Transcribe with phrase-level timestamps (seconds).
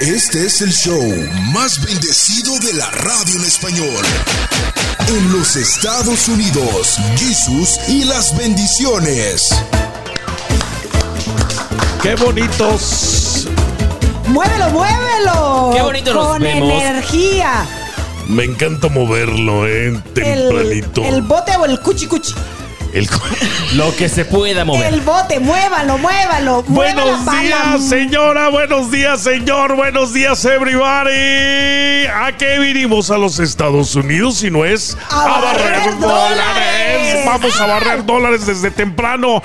[0.00, 1.02] Este es el show
[1.52, 4.04] más bendecido de la radio en español.
[5.08, 9.50] En los Estados Unidos, Jesús y las bendiciones.
[12.02, 13.48] ¡Qué bonitos!
[14.28, 15.70] ¡Muévelo, muévelo!
[15.74, 16.82] Qué bonito nos Con vemos.
[16.82, 17.66] energía.
[18.28, 19.86] Me encanta moverlo, ¿eh?
[19.88, 21.02] El, Tempranito.
[21.04, 22.34] el bote o el cuchi cuchi.
[22.92, 23.08] El-
[23.74, 24.92] Lo que se pueda mover.
[24.94, 26.62] El bote, muévalo, muévalo.
[26.68, 27.40] Buenos pala.
[27.42, 28.48] días, señora.
[28.48, 29.76] Buenos días, señor.
[29.76, 32.06] Buenos días, everybody.
[32.06, 37.24] ¿A qué vinimos a los Estados Unidos si no es A barrer dólares?
[37.26, 39.42] Vamos a barrer dólares desde temprano.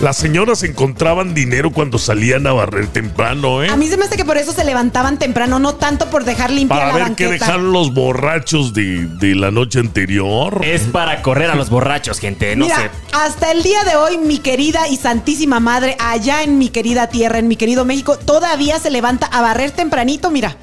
[0.00, 3.68] Las señoras encontraban dinero cuando salían a barrer temprano, ¿eh?
[3.70, 6.50] A mí se me hace que por eso se levantaban temprano, no tanto por dejar
[6.50, 7.44] limpia Para la ver qué banqueta.
[7.46, 10.60] dejaron los borrachos de, de la noche anterior.
[10.64, 12.56] Es para correr a los borrachos, gente.
[12.56, 12.77] No Mira,
[13.12, 17.38] hasta el día de hoy, mi querida y santísima madre, allá en mi querida tierra,
[17.38, 20.56] en mi querido México, todavía se levanta a barrer tempranito, mira.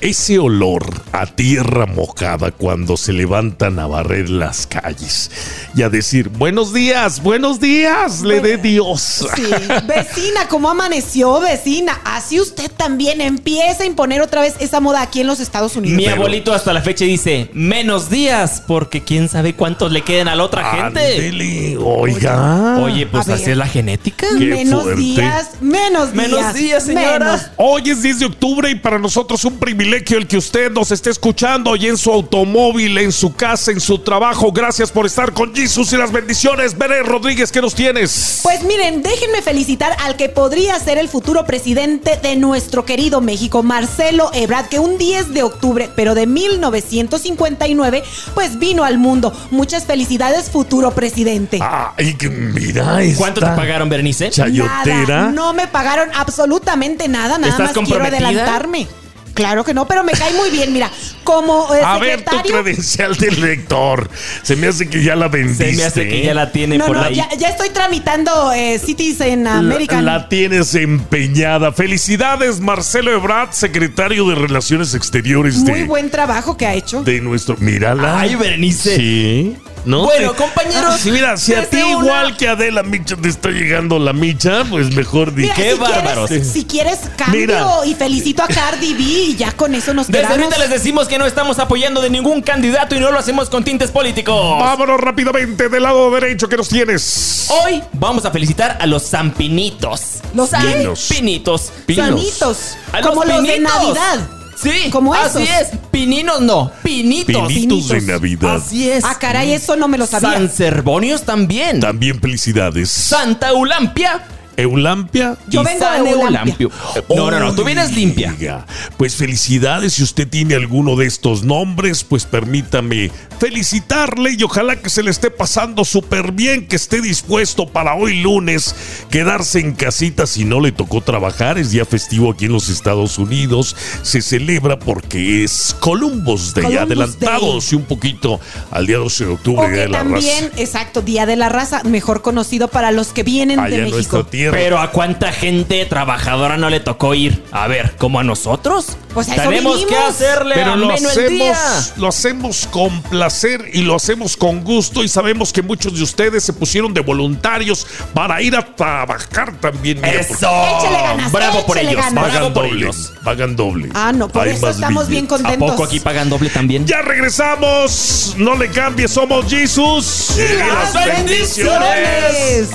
[0.00, 5.28] Ese olor a tierra mojada cuando se levantan a barrer las calles
[5.74, 9.26] y a decir buenos días, buenos días, le dé Dios.
[9.34, 9.42] Sí,
[9.88, 12.00] vecina, ¿cómo amaneció, vecina?
[12.04, 15.96] Así usted también empieza a imponer otra vez esa moda aquí en los Estados Unidos.
[15.96, 20.36] Mi abuelito hasta la fecha dice menos días, porque quién sabe cuántos le queden a
[20.36, 21.76] la otra gente.
[21.76, 22.78] Oiga.
[22.78, 23.50] Oye, pues así ver.
[23.50, 24.28] es la genética.
[24.38, 25.00] Qué menos fuerte.
[25.00, 26.28] días, menos días.
[26.28, 27.18] Menos días, señora.
[27.18, 27.46] menos.
[27.56, 31.10] Hoy es 10 de octubre y para nosotros un privilegio el que usted nos esté
[31.10, 34.52] escuchando y en su automóvil, en su casa, en su trabajo.
[34.52, 36.76] Gracias por estar con Jesús y las bendiciones.
[36.76, 38.40] Veré Rodríguez, ¿qué nos tienes?
[38.42, 43.62] Pues miren, déjenme felicitar al que podría ser el futuro presidente de nuestro querido México,
[43.62, 48.02] Marcelo Ebrard, que un 10 de octubre, pero de 1959,
[48.34, 49.32] pues vino al mundo.
[49.50, 51.60] Muchas felicidades, futuro presidente.
[51.62, 54.30] Ay, que mira, esta ¿Cuánto te pagaron, Bernice?
[54.30, 55.06] Chayotera.
[55.06, 58.86] Nada, no me pagaron absolutamente nada, nada ¿Estás más quiero adelantarme.
[59.34, 60.90] Claro que no, pero me cae muy bien, mira,
[61.24, 62.52] como eh, A ver tu secretario...
[62.62, 64.10] credencial del lector.
[64.42, 65.70] Se me hace que ya la vendiste.
[65.70, 67.14] Se me hace que ya la tiene no, por no, ahí.
[67.14, 70.04] ya, ya estoy tramitando eh, Citizen American.
[70.04, 71.72] La, la tienes empeñada.
[71.72, 77.02] Felicidades, Marcelo Ebrard, secretario de Relaciones Exteriores Muy de, buen trabajo que ha hecho.
[77.02, 77.56] de nuestro.
[77.58, 78.20] Mírala.
[78.20, 78.96] Ay, Berenice.
[78.96, 79.56] Sí.
[79.88, 80.02] ¿No?
[80.04, 83.28] Bueno, compañeros, Sí, mira, si a desde ti una- igual que a Adela Micha te
[83.30, 85.42] está llegando la micha, pues mejor di.
[85.44, 86.28] Mira, qué si bárbaros.
[86.28, 87.66] Quieres, si quieres cambio Mira.
[87.86, 90.38] y felicito a Cardi B y ya con eso nos Desde quedamos.
[90.44, 93.64] ahorita les decimos que no estamos apoyando de ningún candidato y no lo hacemos con
[93.64, 94.60] tintes políticos.
[94.60, 97.46] Vámonos rápidamente del lado derecho que nos tienes.
[97.64, 100.02] Hoy vamos a felicitar a los Zampinitos.
[100.34, 100.50] ¿Los?
[100.50, 101.72] Zampinitos.
[101.86, 102.06] Pinos.
[102.06, 102.76] Sanitos.
[102.92, 103.72] A como los de pinitos.
[103.74, 104.28] Navidad.
[104.60, 105.72] Sí, Como así esos.
[105.72, 105.78] es.
[105.90, 107.48] Pininos no, pinitos.
[107.48, 108.00] Pinitos de.
[108.02, 108.56] Navidad.
[108.56, 109.04] Así es.
[109.04, 110.32] Ah, caray, eso no me lo sabía.
[110.32, 111.80] San Cerbonios también.
[111.80, 112.90] También felicidades.
[112.90, 114.24] Santa Eulampia.
[114.58, 115.36] Eulampia.
[115.48, 116.56] Yo vengo San de Eulampia.
[116.58, 116.70] Eulampio.
[117.16, 118.34] No, no, no, tú vienes limpia.
[118.36, 124.76] Oiga, Pues felicidades si usted tiene alguno de estos nombres, pues permítame felicitarle y ojalá
[124.76, 128.74] que se le esté pasando súper bien, que esté dispuesto para hoy lunes
[129.10, 131.56] quedarse en casita si no le tocó trabajar.
[131.56, 133.76] Es día festivo aquí en los Estados Unidos.
[134.02, 138.40] Se celebra porque es Columbus Day, Columbus adelantados y un poquito
[138.72, 140.60] al día 12 de octubre, O Día de la también, Raza.
[140.62, 143.96] exacto, Día de la Raza, mejor conocido para los que vienen Allá de México.
[143.96, 144.47] nuestra tierra.
[144.50, 147.44] Pero a cuánta gente trabajadora no le tocó ir.
[147.52, 148.96] A ver, como a nosotros.
[149.14, 151.52] Pues a eso Tenemos que hacerle Pero lo el día.
[151.52, 156.02] hacemos, lo hacemos con placer y lo hacemos con gusto y sabemos que muchos de
[156.02, 159.96] ustedes se pusieron de voluntarios para ir a trabajar también.
[160.00, 160.34] mira, Eso.
[160.34, 161.94] Échale ganas, Bravo por ellos.
[161.96, 162.12] ganas.
[162.12, 163.12] porque Bravo Pagan por doble, ellos.
[163.24, 163.88] pagan doble.
[163.94, 165.40] Ah, no, por Hay eso más estamos bien billetes.
[165.46, 165.70] ¿A contentos.
[165.72, 166.86] poco aquí pagan doble también?
[166.86, 170.36] Ya regresamos, no le cambies, somos Jesus.
[170.38, 172.68] Y las bendiciones.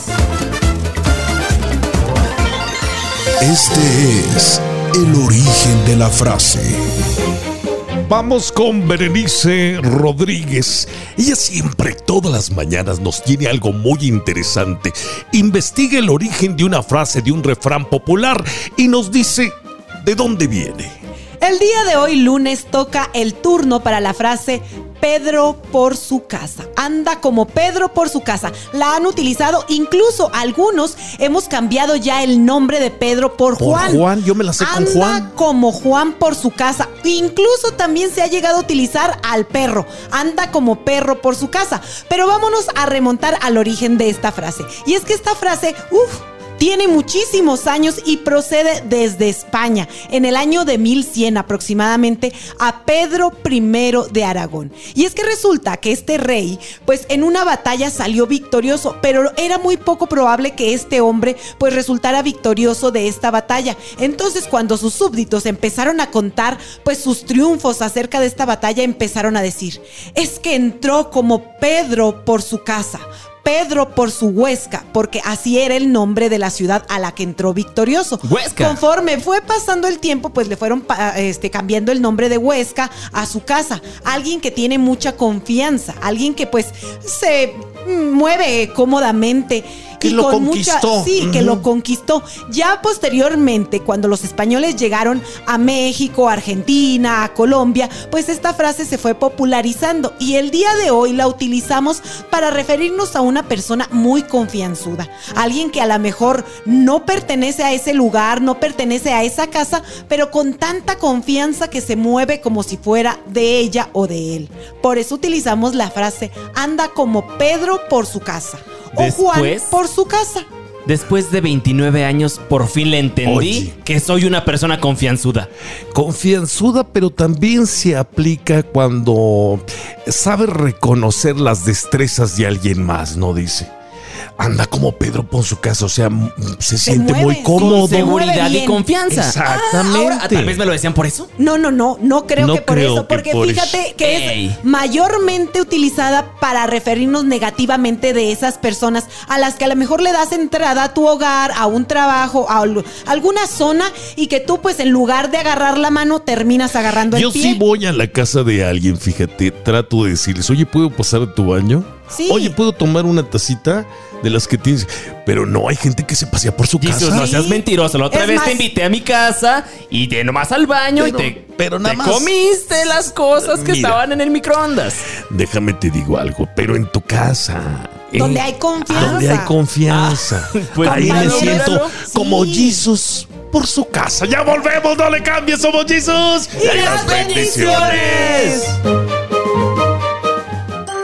[3.42, 4.62] Este es
[4.96, 6.62] el origen de la frase.
[8.08, 10.88] Vamos con Berenice Rodríguez.
[11.18, 14.94] Ella siempre, todas las mañanas, nos tiene algo muy interesante.
[15.32, 18.44] Investiga el origen de una frase, de un refrán popular
[18.78, 19.52] y nos dice
[20.06, 21.03] de dónde viene.
[21.46, 24.62] El día de hoy, lunes, toca el turno para la frase
[25.02, 26.64] Pedro por su casa.
[26.78, 28.54] Anda como Pedro por su casa.
[28.72, 33.98] La han utilizado, incluso algunos hemos cambiado ya el nombre de Pedro por, Por Juan.
[33.98, 35.32] Juan, yo me la sé con Anda Juan.
[35.36, 36.88] como Juan por su casa.
[37.04, 39.86] Incluso también se ha llegado a utilizar al perro.
[40.12, 41.82] Anda como perro por su casa.
[42.08, 44.64] Pero vámonos a remontar al origen de esta frase.
[44.86, 46.22] Y es que esta frase, uff,
[46.58, 53.34] Tiene muchísimos años y procede desde España, en el año de 1100 aproximadamente, a Pedro
[53.50, 53.60] I
[54.12, 54.72] de Aragón.
[54.96, 59.58] Y es que resulta que este rey, pues en una batalla salió victorioso, pero era
[59.58, 63.76] muy poco probable que este hombre pues resultara victorioso de esta batalla.
[64.00, 69.36] Entonces cuando sus súbditos empezaron a contar pues sus triunfos acerca de esta batalla, empezaron
[69.36, 69.82] a decir,
[70.16, 73.00] es que entró como Pedro por su casa
[73.44, 77.24] Pedro por su Huesca, porque así era el nombre de la ciudad a la que
[77.24, 78.20] entró victorioso.
[78.30, 78.68] Huesca.
[78.68, 80.86] Conforme fue pasando el tiempo, pues le fueron
[81.18, 83.82] este, cambiando el nombre de Huesca a su casa.
[84.06, 86.68] Alguien que tiene mucha confianza, alguien que pues
[87.02, 87.54] se
[87.86, 89.64] mueve cómodamente
[90.10, 91.04] que lo conquistó.
[91.04, 92.24] sí, que lo conquistó.
[92.50, 98.98] Ya posteriormente, cuando los españoles llegaron a México, Argentina, a Colombia, pues esta frase se
[98.98, 104.24] fue popularizando y el día de hoy la utilizamos para referirnos a una persona muy
[104.24, 109.48] confianzuda, alguien que a lo mejor no pertenece a ese lugar, no pertenece a esa
[109.48, 114.36] casa, pero con tanta confianza que se mueve como si fuera de ella o de
[114.36, 114.50] él.
[114.82, 118.60] Por eso utilizamos la frase anda como Pedro por su casa
[118.96, 120.46] o Juan por su casa.
[120.86, 125.48] Después de 29 años, por fin le entendí que soy una persona confianzuda.
[125.94, 129.64] Confianzuda, pero también se aplica cuando
[130.08, 133.34] sabe reconocer las destrezas de alguien más, ¿no?
[133.34, 133.70] Dice
[134.38, 136.10] anda como Pedro por su casa, o sea,
[136.60, 137.82] se, siente muy cómodo.
[137.82, 139.28] Con seguridad y confianza.
[139.28, 140.18] Exactamente.
[140.22, 141.30] Ah, Tal vez me lo decían por eso.
[141.38, 146.68] No, no, no, no creo que por eso, porque fíjate que es mayormente utilizada para
[146.68, 150.94] referirnos negativamente de esas personas a las que a lo mejor le das entrada a
[150.94, 152.64] tu hogar, a un trabajo, a
[153.06, 153.86] alguna zona
[154.16, 157.42] y que tú pues en lugar de agarrar la mano terminas agarrando el pie.
[157.42, 161.22] Yo sí voy a la casa de alguien, fíjate, trato de decirles, oye, ¿puedo pasar
[161.22, 161.84] a tu baño?
[162.16, 162.30] Sí.
[162.32, 163.86] Oye, ¿puedo tomar una tacita?
[164.24, 164.88] de las que tienes.
[165.26, 167.10] Pero no, hay gente que se pasea por su casa.
[167.10, 167.98] no seas mentiroso.
[167.98, 171.46] La otra vez te invité a mi casa y de nomás al baño y te,
[171.58, 174.96] pero nada más, comiste las cosas que estaban en el microondas.
[175.30, 177.90] Déjame te digo algo, pero en tu casa.
[178.12, 179.12] Donde hay confianza.
[179.12, 180.50] Donde hay confianza.
[180.54, 184.26] Ah, pues Ahí me siento como Jesus por su casa.
[184.26, 186.50] Ya volvemos, no le cambies, somos Jesus.
[186.62, 188.64] Y, las bendiciones.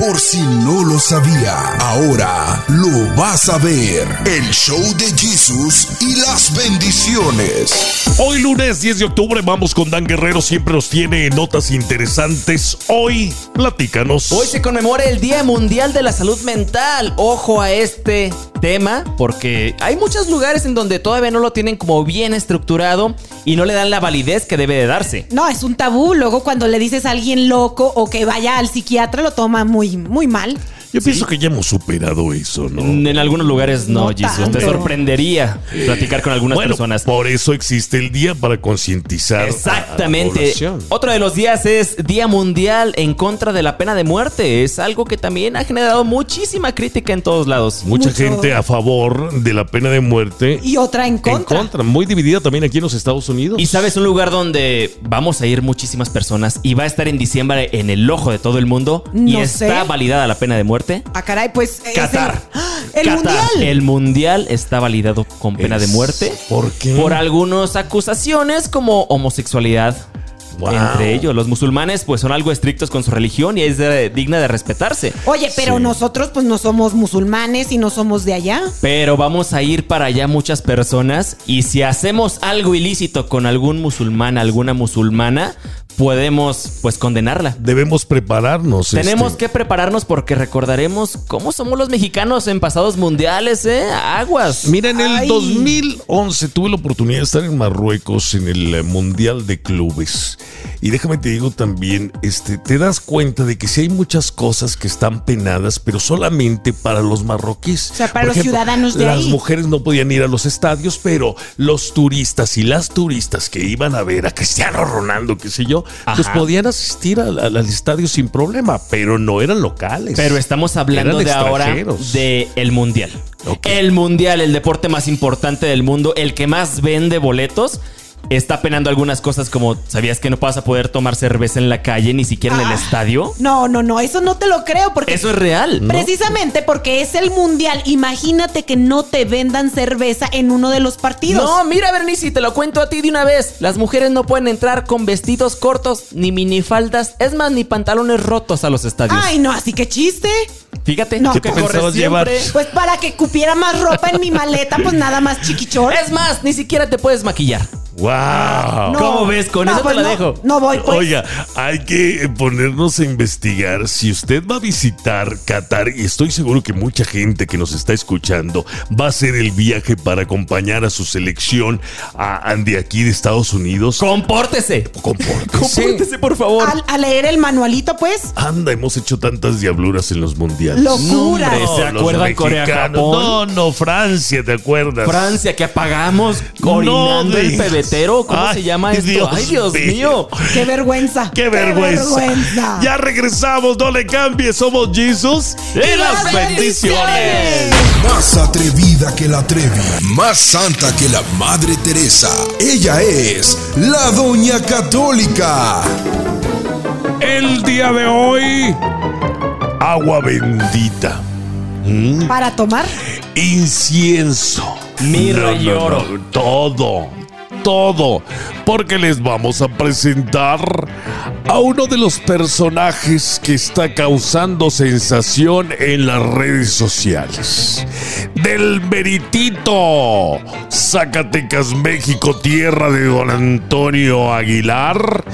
[0.09, 4.07] Por si no lo sabía, ahora lo vas a ver.
[4.25, 8.07] El show de Jesús y las bendiciones.
[8.17, 12.75] Hoy lunes 10 de octubre vamos con Dan Guerrero, siempre nos tiene notas interesantes.
[12.87, 14.31] Hoy, platícanos.
[14.31, 17.13] Hoy se conmemora el Día Mundial de la Salud Mental.
[17.17, 22.03] Ojo a este tema, porque hay muchos lugares en donde todavía no lo tienen como
[22.03, 23.15] bien estructurado
[23.45, 25.27] y no le dan la validez que debe de darse.
[25.31, 26.15] No, es un tabú.
[26.15, 29.98] Luego cuando le dices a alguien loco o que vaya al psiquiatra lo toma muy
[30.07, 30.57] muy, mal.
[30.91, 32.81] Yo pienso que ya hemos superado eso, ¿no?
[32.81, 34.15] En algunos lugares no, no
[34.51, 37.03] Te sorprendería platicar con algunas personas.
[37.03, 39.47] Por eso existe el día para concientizar.
[39.47, 40.53] Exactamente.
[40.89, 44.63] Otro de los días es Día Mundial en contra de la pena de muerte.
[44.63, 47.83] Es algo que también ha generado muchísima crítica en todos lados.
[47.85, 50.59] Mucha gente a favor de la pena de muerte.
[50.63, 51.57] Y otra en contra.
[51.57, 51.83] En contra.
[51.83, 53.59] Muy dividida también aquí en los Estados Unidos.
[53.59, 57.17] Y sabes, un lugar donde vamos a ir muchísimas personas y va a estar en
[57.17, 59.03] diciembre en el ojo de todo el mundo.
[59.13, 61.81] y está validada la pena de muerte Ah, caray, pues.
[61.93, 62.41] Qatar.
[62.93, 63.47] El, mundial.
[63.61, 66.33] El mundial está validado con pena de muerte.
[66.49, 66.95] ¿Por qué?
[66.95, 69.95] Por algunas acusaciones como homosexualidad.
[70.67, 73.77] Entre ellos, los musulmanes pues son algo estrictos con su religión y es
[74.13, 75.13] digna de respetarse.
[75.25, 78.61] Oye, pero nosotros pues no somos musulmanes y no somos de allá.
[78.81, 83.81] Pero vamos a ir para allá muchas personas y si hacemos algo ilícito con algún
[83.81, 85.55] musulmán, alguna musulmana,
[85.99, 87.57] podemos pues condenarla.
[87.59, 88.91] Debemos prepararnos.
[88.91, 89.45] Tenemos este.
[89.45, 93.83] que prepararnos porque recordaremos cómo somos los mexicanos en pasados mundiales, ¿eh?
[93.91, 94.65] Aguas.
[94.67, 99.45] Mira, en el 2011 tuve la oportunidad de estar en Marruecos en el eh, Mundial
[99.45, 100.39] de Clubes.
[100.81, 104.77] Y déjame te digo también, este, te das cuenta de que sí hay muchas cosas
[104.77, 107.91] que están penadas, pero solamente para los marroquíes.
[107.91, 111.35] O sea, para los ciudadanos de las mujeres no podían ir a los estadios, pero
[111.57, 115.83] los turistas y las turistas que iban a ver a Cristiano Ronaldo, qué sé yo,
[116.15, 120.13] pues podían asistir al, estadio sin problema, pero no eran locales.
[120.15, 121.75] Pero estamos hablando de ahora
[122.13, 123.11] de el mundial.
[123.63, 127.79] El mundial, el deporte más importante del mundo, el que más vende boletos
[128.29, 131.81] está penando algunas cosas como ¿sabías que no vas a poder tomar cerveza en la
[131.81, 133.33] calle ni siquiera en el ah, estadio?
[133.39, 135.81] No, no, no, eso no te lo creo porque Eso es real.
[135.87, 137.81] Precisamente porque es el mundial.
[137.85, 141.43] Imagínate que no te vendan cerveza en uno de los partidos.
[141.43, 143.55] No, mira Bernice, te lo cuento a ti de una vez.
[143.59, 148.63] Las mujeres no pueden entrar con vestidos cortos ni minifaldas, es más ni pantalones rotos
[148.63, 149.19] a los estadios.
[149.23, 150.29] Ay, no, así que chiste.
[150.83, 151.33] Fíjate, No.
[151.33, 152.27] ¿Qué que corre llevar?
[152.27, 152.51] siempre.
[152.53, 155.93] Pues para que cupiera más ropa en mi maleta, pues nada más chiquichón.
[155.93, 157.67] Es más, ni siquiera te puedes maquillar.
[157.99, 158.93] ¡Wow!
[158.97, 159.49] ¿Cómo ves?
[159.49, 160.33] Con eso te la no, dejo.
[160.43, 160.97] No voy, pues.
[160.97, 161.23] Oiga,
[161.55, 166.73] hay que ponernos a investigar si usted va a visitar Qatar y estoy seguro que
[166.73, 168.65] mucha gente que nos está escuchando
[168.99, 171.81] va a hacer el viaje para acompañar a su selección
[172.15, 173.97] a, de aquí de Estados Unidos.
[173.99, 174.83] Compórtese.
[175.01, 175.57] Compórtese.
[175.57, 176.67] Compórtese, por favor.
[176.87, 178.31] A leer el manualito, pues.
[178.35, 180.83] Anda, hemos hecho tantas diabluras en los mundiales.
[180.83, 181.49] Locura.
[181.49, 182.65] No, hombre, ¿se acuerdan Corea.
[182.65, 182.93] Japón?
[182.93, 185.07] No, no, Francia, ¿te acuerdas?
[185.07, 187.88] Francia, que apagamos orinando No el digas.
[187.89, 188.25] Pebetero.
[188.25, 189.03] ¿Cómo Ay, se llama esto?
[189.11, 189.83] Dios Ay, Dios mío.
[189.85, 190.27] mío.
[190.53, 191.31] Qué vergüenza.
[191.33, 192.15] ¡Qué vergüenza!
[192.15, 192.79] vergüenza.
[192.81, 197.71] Ya regresamos, no le cambies, somos Jesus y las las bendiciones.
[198.03, 199.69] Más atrevida que la Trevi,
[200.15, 202.29] más santa que la Madre Teresa.
[202.59, 205.81] Ella es la Doña Católica.
[207.19, 208.75] El día de hoy,
[209.79, 211.21] agua bendita,
[212.27, 212.85] Para tomar.
[213.35, 214.63] incienso,
[215.01, 216.03] Mirra y oro.
[216.31, 217.09] todo,
[217.69, 218.23] todo,
[218.69, 220.59] porque les vamos a presentar
[221.47, 227.83] a uno de los personajes que está causando sensación en las redes sociales.
[228.35, 230.37] Del Meritito,
[230.71, 235.25] Zacatecas, México, tierra de don Antonio Aguilar,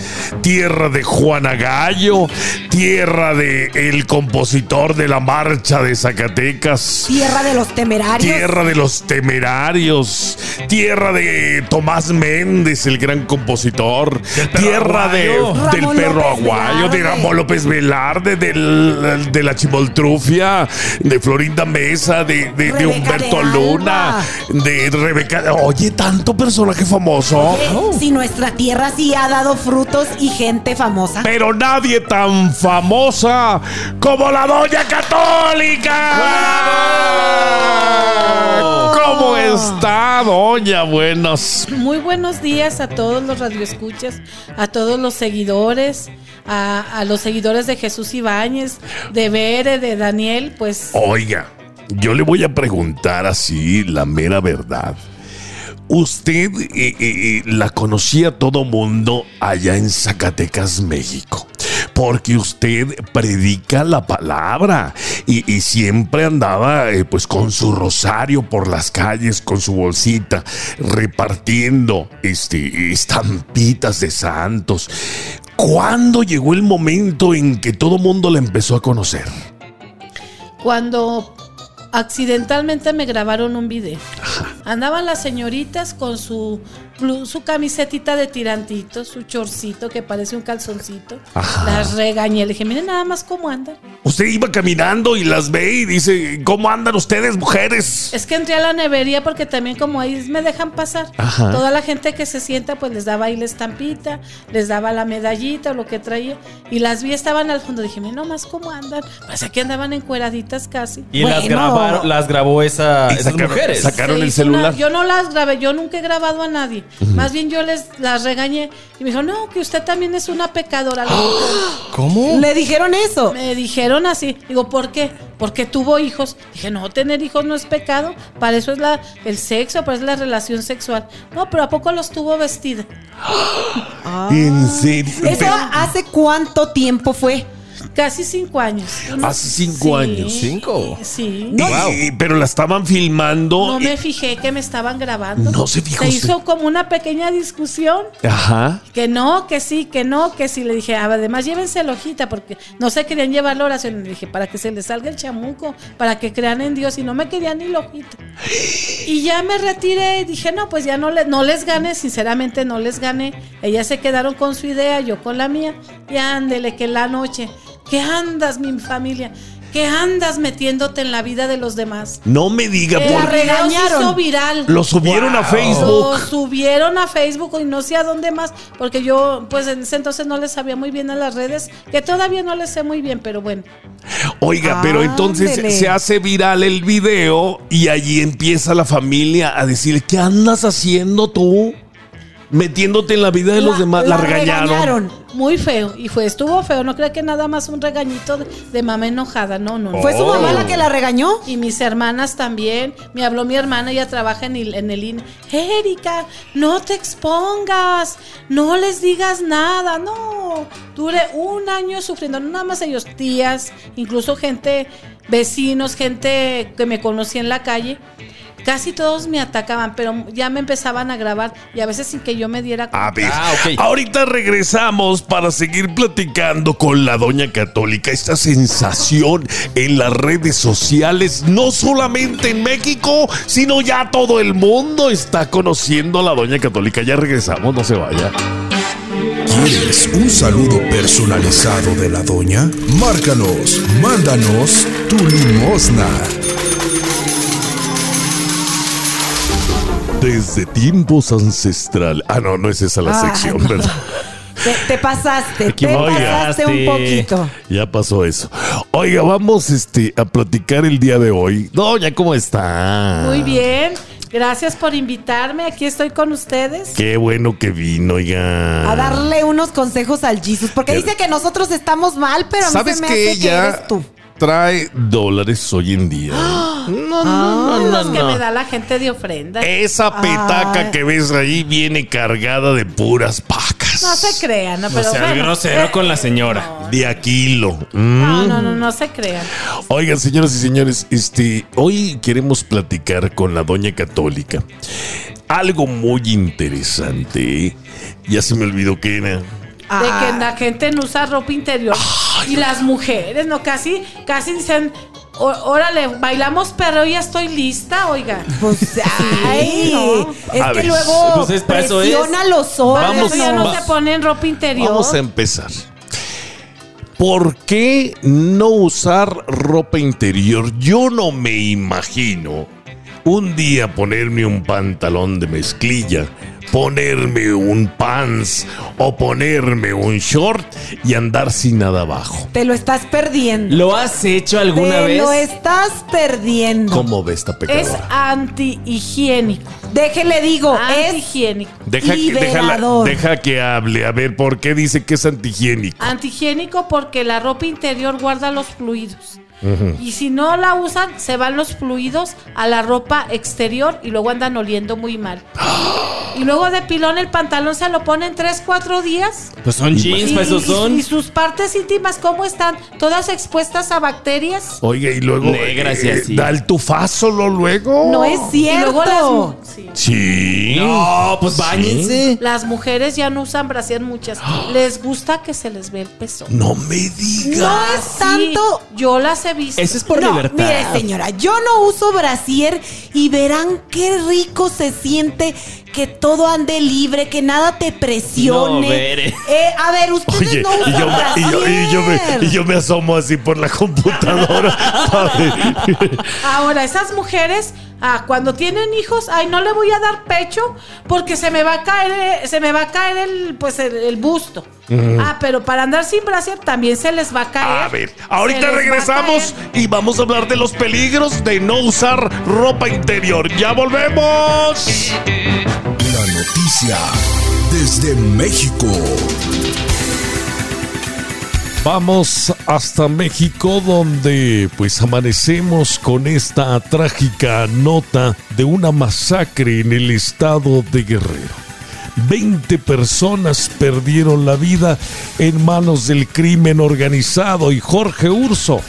[0.42, 2.28] tierra de Juana Gallo,
[2.70, 7.04] tierra de el compositor de la marcha de Zacatecas.
[7.08, 8.34] Tierra de los temerarios.
[8.34, 10.38] Tierra de los temerarios,
[10.70, 14.22] tierra de Tomás Méndez, el gran compositor,
[14.58, 15.30] tierra de,
[15.72, 17.04] del perro López aguayo, de.
[17.04, 20.68] Ramón López Velarde, del- de la Chimoltrufia,
[21.00, 24.18] de Florinda Mesa, de, de- Humberto de Luna,
[24.50, 25.44] de Rebeca.
[25.64, 27.58] Oye, tanto personaje famoso.
[27.62, 31.22] Eh, Si nuestra tierra sí ha dado frutos y gente famosa.
[31.24, 33.60] Pero nadie tan famosa
[34.00, 36.22] como la Doña Católica.
[38.94, 40.84] ¿Cómo está, Doña?
[40.84, 41.68] Buenos.
[41.70, 44.22] Muy buenos días a todos los radioescuchas,
[44.58, 46.10] a todos los seguidores,
[46.46, 48.78] a, a los seguidores de Jesús Ibáñez,
[49.14, 51.48] de Bere, de Daniel, pues Oiga,
[51.90, 54.96] yo le voy a preguntar así la mera verdad.
[55.88, 61.48] Usted eh, eh, eh, la conocía todo mundo allá en Zacatecas, México.
[61.96, 64.94] Porque usted predica la palabra
[65.26, 70.44] y, y siempre andaba eh, pues con su rosario por las calles, con su bolsita,
[70.78, 74.92] repartiendo este, estampitas de santos.
[75.56, 79.26] ¿Cuándo llegó el momento en que todo mundo la empezó a conocer?
[80.66, 81.32] cuando
[81.92, 84.00] accidentalmente me grabaron un video.
[84.66, 86.60] Andaban las señoritas con su
[87.26, 91.20] su camisetita de tirantito, su chorcito que parece un calzoncito.
[91.34, 91.64] Ajá.
[91.66, 93.78] Las regañé, le dije, miren nada más cómo andan.
[94.04, 98.14] Usted iba caminando y las ve y dice, ¿cómo andan ustedes, mujeres?
[98.14, 101.08] Es que entré a la nevería porque también como ahí me dejan pasar.
[101.18, 101.52] Ajá.
[101.52, 104.20] Toda la gente que se sienta pues les daba ahí la estampita,
[104.54, 106.38] les daba la medallita o lo que traía.
[106.72, 107.82] Y las vi estaban al fondo.
[107.82, 109.02] Dije, mira nomás cómo andan.
[109.26, 111.04] Parece que andaban encueraditas casi.
[111.12, 113.82] Y las, grabaron, las grabó esa, esas sacaron- mujeres.
[113.82, 114.70] sacaron el celular.
[114.72, 116.85] una- yo no las grabé, yo nunca he grabado a nadie.
[117.14, 120.54] Más bien yo les las regañé y me dijo, no, que usted también es una
[120.54, 121.06] pecadora.
[121.96, 122.38] ¿Cómo?
[122.40, 123.34] Le dijeron eso.
[123.34, 124.38] Me dijeron así.
[124.48, 125.12] Digo, ¿por qué?
[125.38, 126.38] Porque tuvo hijos.
[126.54, 128.16] Dije, no, tener hijos no es pecado.
[128.40, 131.08] Para eso es la, el sexo, para eso es la relación sexual.
[131.34, 132.86] No, pero ¿a poco los tuvo vestida?
[134.32, 135.14] ¿En serio?
[135.26, 137.46] ¿Eso hace cuánto tiempo fue?
[137.94, 138.90] Casi cinco años.
[139.24, 140.32] Hace cinco años.
[140.34, 140.98] ¿Cinco?
[141.02, 141.54] Sí.
[141.56, 143.68] Y- pero la estaban filmando.
[143.68, 145.52] No y- me fijé que me estaban grabando.
[145.52, 146.24] No se fijó Se usted.
[146.30, 148.04] hizo como una pequeña discusión.
[148.24, 148.82] Ajá.
[148.94, 150.64] Que no, que sí, que no, que sí.
[150.64, 154.04] Le dije, "Ah, además llévense la hojita porque no se querían llevar la oración.
[154.04, 156.98] Le dije, para que se les salga el chamuco, para que crean en Dios.
[156.98, 158.18] Y no me querían ni la hojita.
[159.08, 162.66] Y ya me retiré y dije, no, pues ya no, le, no les gané, sinceramente
[162.66, 163.34] no les gané.
[163.62, 165.76] Ellas se quedaron con su idea, yo con la mía.
[166.10, 167.48] Y ándele, que la noche,
[167.90, 169.32] ¿qué andas, mi familia?
[169.76, 172.22] ¿Qué andas metiéndote en la vida de los demás?
[172.24, 174.02] No me diga por se regañaron.
[174.02, 174.64] hizo viral.
[174.70, 176.18] Lo subieron a Lo Facebook.
[176.30, 180.28] subieron a Facebook y no sé a dónde más, porque yo pues en ese entonces
[180.28, 183.20] no les sabía muy bien a las redes, que todavía no les sé muy bien,
[183.20, 183.64] pero bueno.
[184.40, 190.00] Oiga, pero entonces se hace viral el video y allí empieza la familia a decirle,
[190.00, 191.74] ¿qué andas haciendo tú?
[192.50, 194.08] Metiéndote en la vida de los demás.
[194.08, 195.12] La, regañaron.
[195.34, 195.94] Muy feo.
[195.98, 196.84] Y fue, estuvo feo.
[196.84, 199.60] No creo que nada más un regañito de, mamá enojada.
[199.60, 200.02] No, no.
[200.02, 201.30] ¿Fue su mamá la que la regañó?
[201.46, 202.94] Y mis hermanas también.
[203.14, 205.24] Me habló mi hermana, ella trabaja en el, en el INE.
[205.52, 208.18] Erika, no te expongas.
[208.50, 209.98] No les digas nada.
[209.98, 210.68] No.
[210.96, 212.40] Duré un año sufriendo.
[212.40, 214.88] No nada más ellos, tías, incluso gente,
[215.28, 217.98] vecinos, gente que me conocía en la calle
[218.66, 222.36] Casi todos me atacaban, pero ya me empezaban a grabar y a veces sin que
[222.36, 223.08] yo me diera cuenta.
[223.08, 228.10] A ver, ah, ahorita regresamos para seguir platicando con la doña católica.
[228.10, 235.12] Esta sensación en las redes sociales, no solamente en México, sino ya todo el mundo
[235.12, 237.04] está conociendo a la doña católica.
[237.04, 238.32] Ya regresamos, no se vaya.
[239.64, 242.70] ¿Quieres un saludo personalizado de la doña?
[243.00, 246.08] Márcanos, mándanos tu limosna.
[250.26, 252.24] Desde tiempos ancestral.
[252.28, 253.92] Ah, no, no es esa la ah, sección, ¿verdad?
[254.88, 257.48] Te, pasaste, te pasaste un poquito.
[257.70, 258.50] Ya pasó eso.
[258.90, 261.70] Oiga, vamos este, a platicar el día de hoy.
[261.72, 263.26] Doña, ¿cómo está?
[263.28, 263.94] Muy bien.
[264.32, 265.66] Gracias por invitarme.
[265.66, 266.94] Aquí estoy con ustedes.
[266.98, 268.92] Qué bueno que vino, oiga.
[268.92, 270.72] A darle unos consejos al Jesus.
[270.72, 274.04] Porque dice que nosotros estamos mal, pero a mí se me hace que eres tú
[274.38, 276.34] trae dólares hoy en día.
[276.86, 279.62] No, no, no, Los que me da la gente de ofrenda.
[279.62, 284.04] Esa petaca que ves ahí viene cargada de puras pacas.
[284.04, 285.02] No se crean, no, pero.
[285.02, 286.88] No sea grosero con la señora.
[286.92, 287.80] De Aquilo.
[287.92, 289.44] No, no, no, no se crean.
[289.88, 294.64] Oigan, señoras y señores, este, hoy queremos platicar con la doña católica.
[295.48, 297.76] Algo muy interesante.
[298.28, 299.42] Ya se me olvidó que era
[299.90, 300.38] de que ah.
[300.40, 301.96] la gente no usa ropa interior.
[302.48, 303.64] y las mujeres, ¿no?
[303.64, 304.92] Casi, casi dicen,
[305.40, 308.44] órale, bailamos pero ya estoy lista, oiga.
[308.60, 309.00] Pues,
[309.46, 309.94] ay,
[310.54, 313.36] es que luego pues presiona los ojos.
[313.36, 314.90] ya no se ponen ropa interior.
[314.90, 315.72] Vamos a empezar.
[317.18, 320.78] ¿Por qué no usar ropa interior?
[320.78, 322.68] Yo no me imagino
[323.24, 326.28] un día ponerme un pantalón de mezclilla
[326.72, 328.68] ponerme un pants
[328.98, 330.66] o ponerme un short
[331.04, 332.48] y andar sin nada abajo.
[332.52, 333.76] Te lo estás perdiendo.
[333.76, 335.18] ¿Lo has hecho alguna vez?
[335.18, 336.94] Te lo estás perdiendo.
[336.94, 337.82] ¿Cómo ves esta pecadora?
[337.82, 339.72] Es antihigiénico.
[339.94, 341.72] Déjele digo, antihigiénico.
[341.86, 342.34] Deja que,
[343.06, 344.06] deja que hable.
[344.06, 345.98] A ver, ¿por qué dice que es antihigiénico?
[346.00, 349.40] Antihigiénico porque la ropa interior guarda los fluidos.
[350.00, 354.30] Y si no la usan, se van los fluidos a la ropa exterior y luego
[354.30, 355.42] andan oliendo muy mal.
[356.38, 359.52] y luego de pilón el pantalón se lo ponen 3, 4 días.
[359.64, 361.00] Pues son jeans, pues esos son.
[361.00, 362.76] Y, sus partes íntimas, ¿cómo están?
[363.00, 364.80] Todas expuestas a bacterias.
[364.82, 368.10] Oye, y luego Negras y eh, da el tufazo luego.
[368.12, 369.58] No es cierto.
[369.94, 370.76] sí.
[370.78, 372.38] No, pues bañense.
[372.42, 374.40] Las mujeres ya no usan brasier muchas.
[374.74, 376.46] les gusta que se les ve el peso.
[376.50, 377.58] No me digas.
[377.58, 378.82] No es tanto.
[378.96, 379.82] yo las he visto.
[379.82, 380.64] Ese es por libertad.
[380.64, 382.80] Mire, señora, yo no uso brasier
[383.14, 385.56] y verán qué rico se siente
[385.94, 389.30] que todo ande libre, que nada te presione.
[389.30, 389.34] Eh,
[389.78, 390.94] a ver, ustedes no usan
[391.38, 394.78] y yo, y, yo, me, y yo me asomo así por la computadora.
[396.44, 400.76] Ahora, esas mujeres Ah, cuando tienen hijos, ay, no le voy a dar pecho
[401.08, 404.66] porque se me va a caer, se me va a caer el, pues el, busto.
[405.20, 407.84] Ah, pero para andar sin brasier también se les va a caer.
[407.84, 412.90] A ver, ahorita regresamos y vamos a hablar de los peligros de no usar ropa
[412.90, 413.50] interior.
[413.56, 415.14] Ya volvemos.
[415.26, 416.98] La noticia
[417.72, 418.88] desde México.
[421.86, 430.10] Vamos hasta México donde pues amanecemos con esta trágica nota de una masacre en el
[430.10, 431.54] estado de Guerrero.
[432.28, 434.98] 20 personas perdieron la vida
[435.38, 438.82] en manos del crimen organizado y Jorge Urso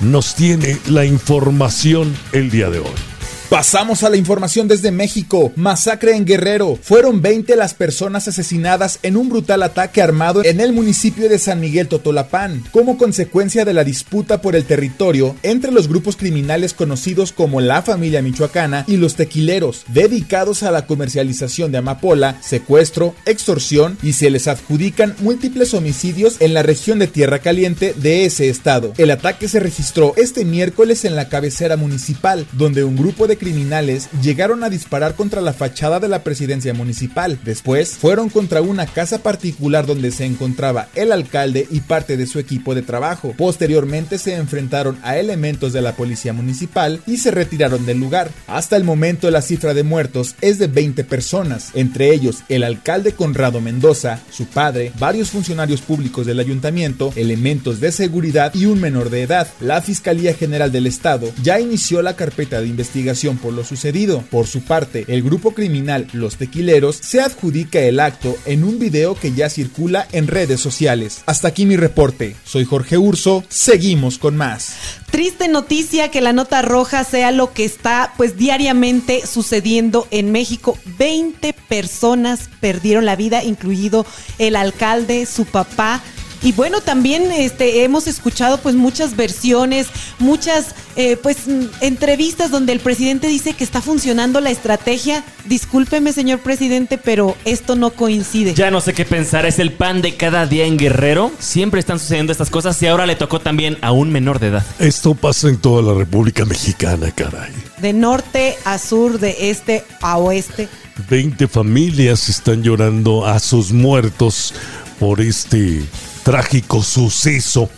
[0.00, 3.09] nos tiene la información el día de hoy.
[3.50, 5.52] Pasamos a la información desde México.
[5.56, 6.78] Masacre en Guerrero.
[6.80, 11.58] Fueron 20 las personas asesinadas en un brutal ataque armado en el municipio de San
[11.58, 17.32] Miguel Totolapán, como consecuencia de la disputa por el territorio entre los grupos criminales conocidos
[17.32, 23.98] como la familia michoacana y los tequileros, dedicados a la comercialización de amapola, secuestro, extorsión
[24.00, 28.92] y se les adjudican múltiples homicidios en la región de Tierra Caliente de ese estado.
[28.96, 34.08] El ataque se registró este miércoles en la cabecera municipal, donde un grupo de criminales
[34.22, 37.40] llegaron a disparar contra la fachada de la presidencia municipal.
[37.42, 42.38] Después fueron contra una casa particular donde se encontraba el alcalde y parte de su
[42.38, 43.34] equipo de trabajo.
[43.36, 48.30] Posteriormente se enfrentaron a elementos de la policía municipal y se retiraron del lugar.
[48.46, 53.12] Hasta el momento la cifra de muertos es de 20 personas, entre ellos el alcalde
[53.12, 59.10] Conrado Mendoza, su padre, varios funcionarios públicos del ayuntamiento, elementos de seguridad y un menor
[59.10, 59.48] de edad.
[59.60, 64.22] La Fiscalía General del Estado ya inició la carpeta de investigación por lo sucedido.
[64.30, 69.14] Por su parte, el grupo criminal Los Tequileros se adjudica el acto en un video
[69.14, 71.22] que ya circula en redes sociales.
[71.26, 72.36] Hasta aquí mi reporte.
[72.44, 73.44] Soy Jorge Urso.
[73.48, 74.74] Seguimos con más.
[75.10, 80.78] Triste noticia que la nota roja sea lo que está pues diariamente sucediendo en México.
[80.98, 84.06] 20 personas perdieron la vida, incluido
[84.38, 86.02] el alcalde, su papá.
[86.42, 91.38] Y bueno, también este, hemos escuchado pues muchas versiones, muchas eh, pues
[91.80, 95.22] entrevistas donde el presidente dice que está funcionando la estrategia.
[95.44, 98.54] Discúlpeme, señor presidente, pero esto no coincide.
[98.54, 101.30] Ya no sé qué pensar, es el pan de cada día en Guerrero.
[101.38, 104.66] Siempre están sucediendo estas cosas y ahora le tocó también a un menor de edad.
[104.78, 107.52] Esto pasa en toda la República Mexicana, caray.
[107.78, 110.68] De norte a sur, de este a oeste.
[111.08, 114.54] 20 familias están llorando a sus muertos
[114.98, 115.82] por este
[116.22, 117.70] trágico suceso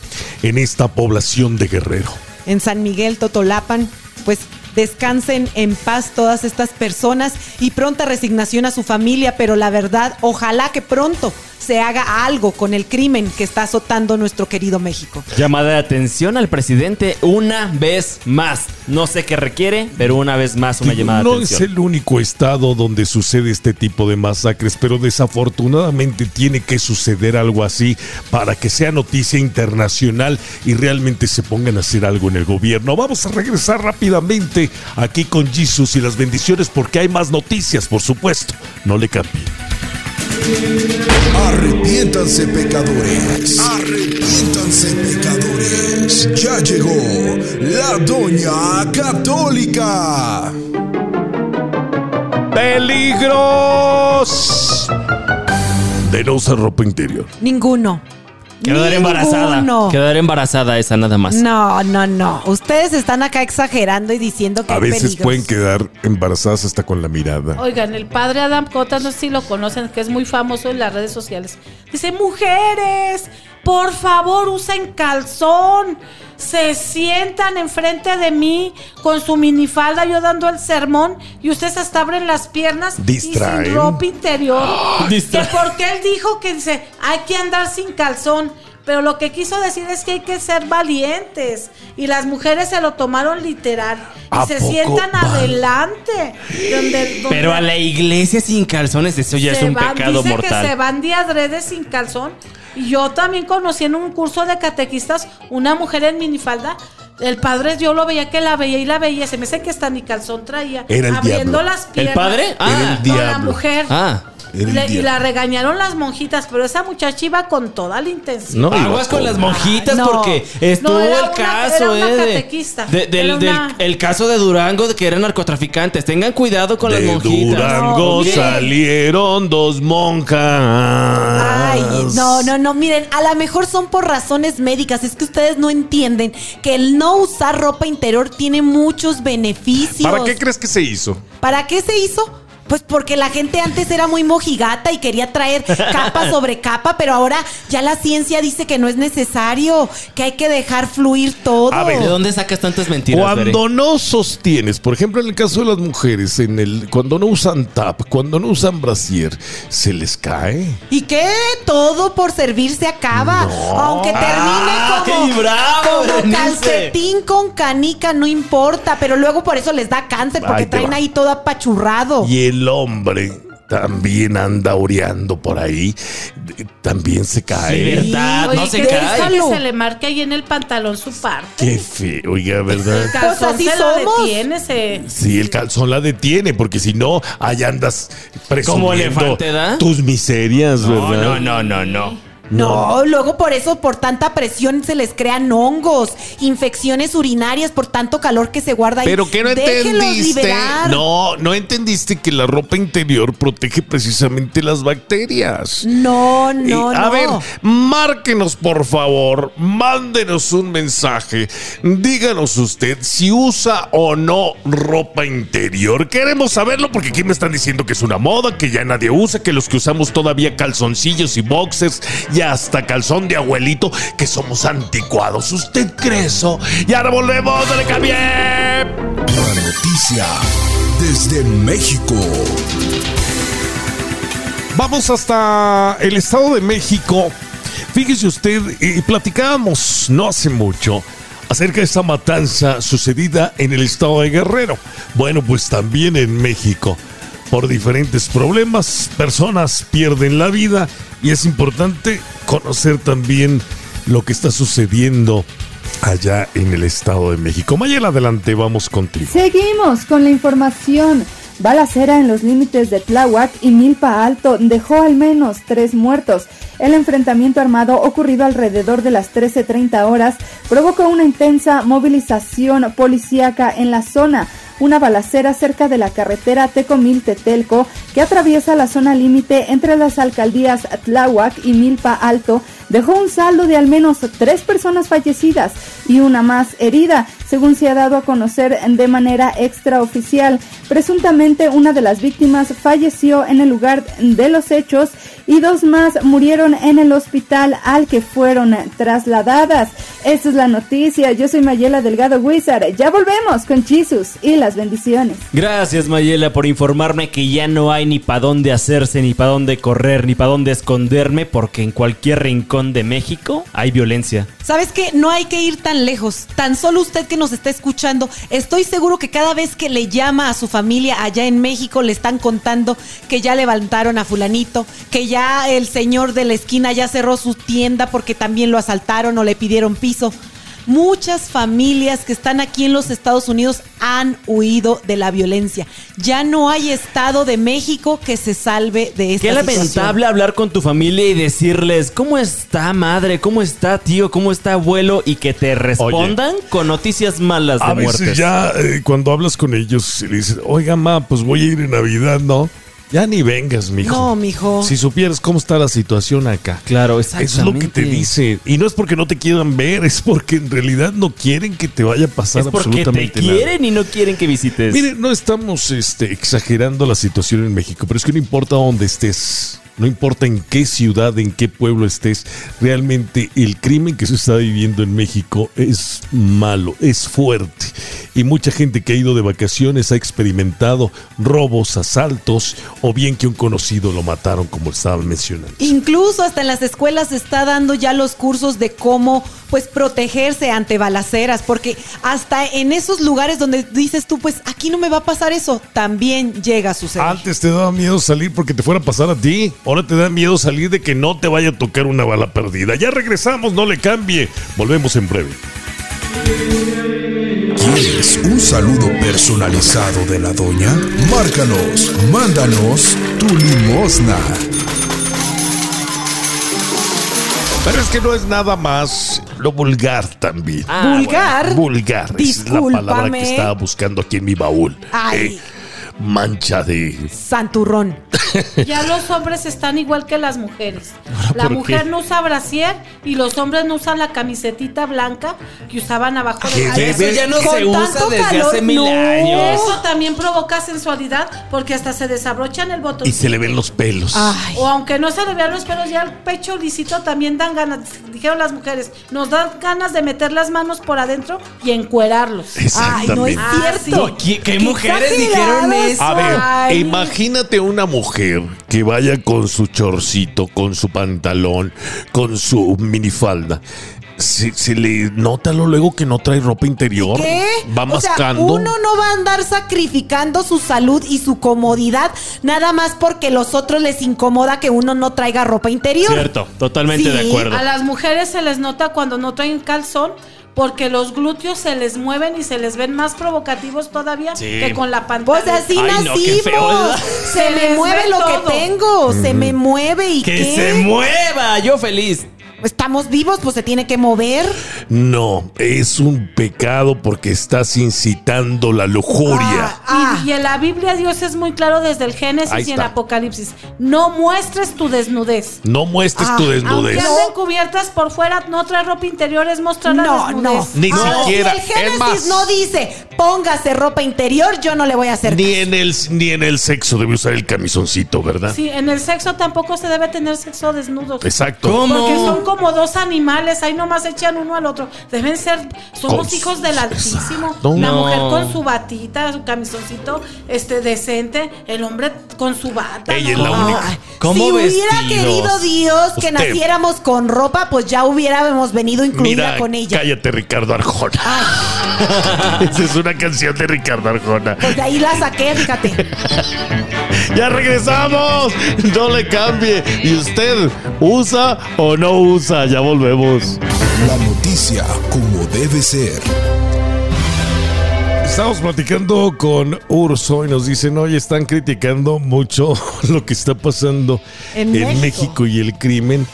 [0.43, 2.11] en esta población de Guerrero.
[2.47, 3.89] En San Miguel Totolapan,
[4.25, 4.41] pues
[4.75, 10.17] descansen en paz todas estas personas y pronta resignación a su familia, pero la verdad,
[10.21, 11.33] ojalá que pronto
[11.63, 15.23] se haga algo con el crimen que está azotando nuestro querido México.
[15.37, 18.67] Llamada de atención al presidente una vez más.
[18.89, 21.61] No sé qué requiere, pero una vez más una llamada de atención.
[21.61, 26.81] No es el único estado donde sucede este tipo de masacres, pero desafortunadamente tiene que
[26.81, 27.97] suceder algo así
[28.31, 32.97] para que sea noticia internacional y realmente se pongan a hacer algo en el gobierno.
[32.97, 34.62] Vamos a regresar rápidamente
[34.97, 38.55] aquí con Jesus y las bendiciones porque hay más noticias, por supuesto.
[38.85, 39.45] No le cambien.
[41.37, 46.29] Arrepiéntanse pecadores, arrepiéntanse pecadores.
[46.35, 46.95] Ya llegó
[47.61, 50.53] la Doña Católica.
[52.55, 54.31] Peligros
[56.11, 57.27] de no usar ropa interior.
[57.41, 58.22] Ninguno.
[58.63, 59.89] Quedar embarazada.
[59.91, 61.35] Quedar embarazada esa nada más.
[61.37, 62.43] No, no, no.
[62.47, 67.09] Ustedes están acá exagerando y diciendo que a veces pueden quedar embarazadas hasta con la
[67.09, 67.61] mirada.
[67.61, 70.79] Oigan, el padre Adam Cota, no sé si lo conocen, que es muy famoso en
[70.79, 71.59] las redes sociales.
[71.91, 73.29] Dice, mujeres,
[73.65, 75.99] por favor usen calzón.
[76.37, 82.01] Se sientan enfrente de mí con su minifalda, yo dando el sermón, y ustedes hasta
[82.01, 84.67] abren las piernas y sin ropa interior.
[85.09, 88.53] que porque él dijo que dice, hay que andar sin calzón.
[88.85, 91.71] Pero lo que quiso decir es que hay que ser valientes.
[91.97, 93.97] Y las mujeres se lo tomaron literal.
[94.43, 96.35] Y se sientan adelante.
[97.29, 100.63] Pero a la iglesia sin calzones, eso ya es un pecado mortal.
[100.63, 102.33] Que se van de adrede sin calzón.
[102.77, 106.77] Yo también conocí en un curso de catequistas una mujer en minifalda.
[107.21, 109.27] El padre yo lo veía que la veía y la veía.
[109.27, 110.85] Se me hace que hasta ni calzón traía.
[110.89, 112.17] Era el abriendo las piernas.
[112.17, 112.57] ¿El padre?
[112.59, 113.87] Ah, el la mujer.
[113.89, 114.23] Ah
[114.55, 118.61] y la regañaron las monjitas, pero esa muchacha iba con toda la intención.
[118.63, 122.47] No, aguas con las monjitas porque estuvo el caso, eh,
[123.11, 126.05] del, el caso de Durango de que eran narcotraficantes.
[126.05, 127.59] Tengan cuidado con las monjitas.
[127.59, 130.41] Durango salieron dos monjas.
[131.73, 131.83] Ay,
[132.15, 135.71] no, no, no, miren, a lo mejor son por razones médicas, es que ustedes no
[135.71, 140.11] entienden que el no usar ropa interior tiene muchos beneficios.
[140.11, 141.17] ¿Para qué crees que se hizo?
[141.41, 142.42] ¿Para qué se hizo?
[142.73, 147.13] Pues porque la gente antes era muy mojigata y quería traer capa sobre capa, pero
[147.13, 147.37] ahora
[147.69, 151.71] ya la ciencia dice que no es necesario, que hay que dejar fluir todo.
[151.75, 153.35] A ver, ¿de dónde sacas tantas mentiras?
[153.35, 157.27] Cuando no sostienes, por ejemplo, en el caso de las mujeres, en el cuando no
[157.27, 160.75] usan tap, cuando no usan brasier, se les cae.
[160.89, 161.29] ¿Y qué?
[161.67, 163.43] Todo por servir se acaba.
[163.77, 170.09] Aunque termine ah, como, calcetín con canica, no importa, pero luego por eso les da
[170.09, 172.25] cáncer porque traen ahí todo apachurrado.
[172.27, 173.33] Y el hombre
[173.73, 175.95] también anda oreando por ahí,
[176.83, 177.97] también se cae.
[177.97, 179.31] verdad, no se cae.
[179.31, 181.65] Que se le marca ahí en el pantalón su parte.
[181.65, 183.05] Qué feo, oiga, ¿verdad?
[183.05, 184.61] El calzón pues se detiene.
[184.61, 185.03] Se...
[185.07, 188.11] Sí, el calzón la detiene, porque si no, ahí andas
[188.47, 189.79] presumiendo elefante, da?
[189.79, 191.23] tus miserias, ¿verdad?
[191.23, 192.11] No, no, no, no.
[192.13, 198.21] No, luego por eso, por tanta presión, se les crean hongos, infecciones urinarias por tanto
[198.21, 199.07] calor que se guarda ahí.
[199.09, 200.41] Pero que no Déjenlos entendiste.
[200.43, 200.91] liberar.
[200.91, 205.85] No, no entendiste que la ropa interior protege precisamente las bacterias.
[205.87, 207.11] No, no, Y, a no.
[207.11, 207.29] ver,
[207.63, 211.49] márquenos por favor, mándenos un mensaje,
[211.83, 216.09] díganos usted si usa o no ropa interior.
[216.09, 219.43] Queremos saberlo porque aquí me están diciendo que es una moda, que ya nadie usa,
[219.43, 222.03] que los que usamos todavía calzoncillos y boxers
[222.45, 225.53] hasta calzón de abuelito, que somos anticuados.
[225.53, 226.59] ¿Usted cree eso?
[226.87, 228.13] Y ahora volvemos, le.
[228.15, 230.27] La noticia
[231.01, 232.15] desde México.
[234.77, 237.31] Vamos hasta el Estado de México.
[237.93, 241.03] Fíjese usted, eh, platicábamos no hace mucho
[241.53, 244.79] acerca de esta matanza sucedida en el estado de Guerrero.
[245.15, 246.97] Bueno, pues también en México.
[247.53, 250.89] Por diferentes problemas, personas pierden la vida
[251.23, 253.61] y es importante conocer también
[254.07, 255.45] lo que está sucediendo
[256.01, 257.77] allá en el Estado de México.
[257.77, 259.27] Mayel, adelante, vamos contigo.
[259.31, 261.27] Seguimos con la información.
[261.59, 266.47] Balacera en los límites de Tláhuac y Milpa Alto dejó al menos tres muertos.
[266.79, 270.37] El enfrentamiento armado ocurrido alrededor de las 13.30 horas
[270.71, 274.49] provocó una intensa movilización policíaca en la zona.
[274.83, 280.89] Una balacera cerca de la carretera Tecomil-Tetelco que atraviesa la zona límite entre las alcaldías
[281.05, 282.63] Tláhuac y Milpa Alto
[282.93, 285.73] dejó un saldo de al menos tres personas fallecidas
[286.07, 290.61] y una más herida, según se ha dado a conocer de manera extraoficial.
[290.89, 295.11] Presuntamente una de las víctimas falleció en el lugar de los hechos
[295.47, 299.91] y dos más murieron en el hospital al que fueron trasladadas.
[300.25, 301.33] Esta es la noticia.
[301.33, 302.95] Yo soy Mayela Delgado Wizard.
[302.97, 305.37] Ya volvemos con Jesus y las bendiciones.
[305.53, 309.79] Gracias Mayela por informarme que ya no hay ni para dónde hacerse, ni para dónde
[309.79, 314.49] correr, ni para dónde esconderme, porque en cualquier rincón de México hay violencia.
[314.65, 315.11] ¿Sabes qué?
[315.13, 316.47] No hay que ir tan lejos.
[316.57, 320.49] Tan solo usted que nos está escuchando, estoy seguro que cada vez que le llama
[320.49, 322.97] a su familia allá en México le están contando
[323.29, 327.55] que ya levantaron a fulanito, que ya el señor de la esquina ya cerró su
[327.55, 330.33] tienda porque también lo asaltaron o le pidieron piso.
[330.87, 335.87] Muchas familias que están aquí en los Estados Unidos han huido de la violencia.
[336.17, 339.77] Ya no hay Estado de México que se salve de esta Qué situación.
[339.87, 343.41] lamentable hablar con tu familia y decirles, ¿cómo está madre?
[343.41, 344.31] ¿Cómo está tío?
[344.31, 345.23] ¿Cómo está abuelo?
[345.25, 348.39] Y que te respondan con noticias malas de A veces muertes.
[348.39, 351.81] ya eh, cuando hablas con ellos y le dices, oiga, ma, pues voy a ir
[351.81, 352.69] en Navidad, ¿no?
[353.13, 354.15] Ya ni vengas, mijo.
[354.17, 354.83] No, mijo.
[354.83, 356.81] Si supieras cómo está la situación acá.
[356.87, 358.03] Claro, Eso es lo que te exactamente.
[358.03, 358.61] dicen.
[358.65, 361.89] Y no es porque no te quieran ver, es porque en realidad no quieren que
[361.89, 363.55] te vaya a pasar Es porque te absolutamente nada.
[363.55, 364.95] quieren y no quieren que visites.
[364.95, 369.05] Mire, no estamos este, exagerando la situación en México, pero es que no importa dónde
[369.05, 372.47] estés, no importa en qué ciudad, en qué pueblo estés,
[372.81, 377.87] realmente el crimen que se está viviendo en México es malo, es fuerte.
[378.35, 383.47] Y mucha gente que ha ido de vacaciones ha experimentado robos, asaltos o bien que
[383.47, 385.75] un conocido lo mataron, como estaba mencionando.
[385.79, 390.71] Incluso hasta en las escuelas se está dando ya los cursos de cómo pues protegerse
[390.71, 395.19] ante balaceras, porque hasta en esos lugares donde dices tú, pues aquí no me va
[395.19, 397.27] a pasar eso, también llega a suceder.
[397.27, 399.73] Antes te daba miedo salir porque te fuera a pasar a ti.
[399.85, 402.95] Ahora te da miedo salir de que no te vaya a tocar una bala perdida.
[402.95, 404.49] Ya regresamos, no le cambie.
[404.77, 405.51] Volvemos en breve.
[407.85, 410.95] ¿Quieres un saludo personalizado de la doña?
[411.31, 414.37] Márcanos, mándanos tu limosna.
[417.85, 420.85] Pero es que no es nada más lo vulgar también.
[420.89, 421.75] Ah, Vulgar.
[421.75, 422.35] Vulgar.
[422.39, 423.39] Es la palabra Discúlpame.
[423.39, 424.97] que estaba buscando aquí en mi baúl.
[425.11, 425.39] Ay.
[425.57, 425.61] Eh,
[426.23, 427.29] mancha de.
[427.33, 428.17] Santurrón.
[428.87, 431.13] Ya los hombres están igual que las mujeres.
[431.55, 432.11] La ¿por mujer qué?
[432.11, 435.55] no usa brasier y los hombres no usan la camisetita blanca
[435.91, 438.67] que usaban abajo de la ¿Qué Eso ya no Con se usa tanto desde calor,
[438.67, 439.07] hace mil no.
[439.07, 439.81] años.
[439.81, 443.27] Eso también provoca sensualidad porque hasta se desabrochan el botón.
[443.27, 444.35] Y se le ven los pelos.
[444.37, 444.75] Ay.
[444.77, 448.01] O aunque no se le vean los pelos, ya el pecho lisito también dan ganas.
[448.33, 452.75] Dijeron las mujeres, nos dan ganas de meter las manos por adentro y encuerarlos.
[452.97, 453.57] Ay, no es.
[453.59, 454.37] Ah, cierto.
[454.37, 456.23] ¿qué- qué mujeres dijeron exagerados eso?
[456.23, 456.99] A ver, Ay.
[457.01, 461.93] imagínate una mujer que vaya con su chorcito, con su pantalón,
[462.33, 463.81] con su minifalda.
[464.39, 467.37] Se, se le nota lo luego que no trae ropa interior.
[467.37, 467.65] ¿Qué?
[467.97, 468.63] Va O sea, mascando.
[468.65, 473.75] uno no va a andar sacrificando su salud y su comodidad nada más porque los
[473.75, 476.33] otros les incomoda que uno no traiga ropa interior.
[476.33, 477.77] Cierto, totalmente de acuerdo.
[477.77, 480.33] A las mujeres se les nota cuando no traen calzón
[480.75, 484.65] porque los glúteos se les mueven y se les ven más provocativos todavía Sí.
[484.81, 485.61] que con la pantalla.
[485.65, 487.21] Pues así Ay, no, qué feo, nacimos.
[487.21, 488.65] se Se me mueve ve lo todo.
[488.65, 489.33] que tengo.
[489.35, 490.75] Se me mueve y ¡Que qué.
[490.75, 491.79] se mueva!
[491.81, 492.47] yo feliz
[492.85, 494.67] estamos vivos, pues se tiene que mover.
[495.09, 499.61] No, es un pecado porque estás incitando la lujuria.
[499.61, 500.43] Ah, ah.
[500.45, 503.75] Y, en la Biblia Dios es muy claro desde el Génesis y en Apocalipsis.
[503.99, 505.81] No muestres tu desnudez.
[505.85, 507.19] No muestres tu ah, desnudez.
[507.19, 510.95] Aunque anden cubiertas por fuera, no traer ropa interior, es mostrar la desnudez.
[510.95, 511.73] No, ni siquiera.
[511.73, 515.95] el Génesis no dice, póngase ropa interior, yo no le voy a hacer Ni en
[515.95, 518.73] el, ni en el sexo debe usar el camisoncito, ¿verdad?
[518.75, 521.39] Sí, en el sexo tampoco se debe tener sexo desnudo.
[521.43, 521.91] Exacto.
[521.91, 522.72] ¿Cómo?
[522.77, 525.07] Como dos animales, ahí nomás echan uno al otro.
[525.31, 525.79] Deben ser,
[526.19, 527.77] somos hijos del Altísimo.
[527.83, 533.35] La mujer con su batita, su camisoncito este decente, el hombre con su bata.
[533.35, 534.19] Ella es la única.
[534.55, 540.21] si hubiera querido Dios que naciéramos con ropa, pues ya hubiéramos venido incluida con ella.
[540.21, 541.43] Cállate, Ricardo Arjona.
[542.81, 544.77] Esa es una canción de Ricardo Arjona.
[544.81, 546.31] Pues de ahí la saqué, fíjate.
[547.55, 548.73] ya regresamos.
[549.15, 550.03] No le cambie.
[550.23, 552.62] ¿Y usted usa o no usa?
[552.69, 553.81] Ya volvemos.
[554.29, 556.41] La noticia como debe ser.
[558.45, 562.95] Estamos platicando con Urso y nos dicen, hoy están criticando mucho
[563.29, 564.41] lo que está pasando
[564.77, 566.47] en, México y el crimen,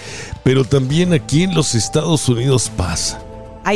[0.45, 3.21] pero también aquí en los Estados Unidos pasa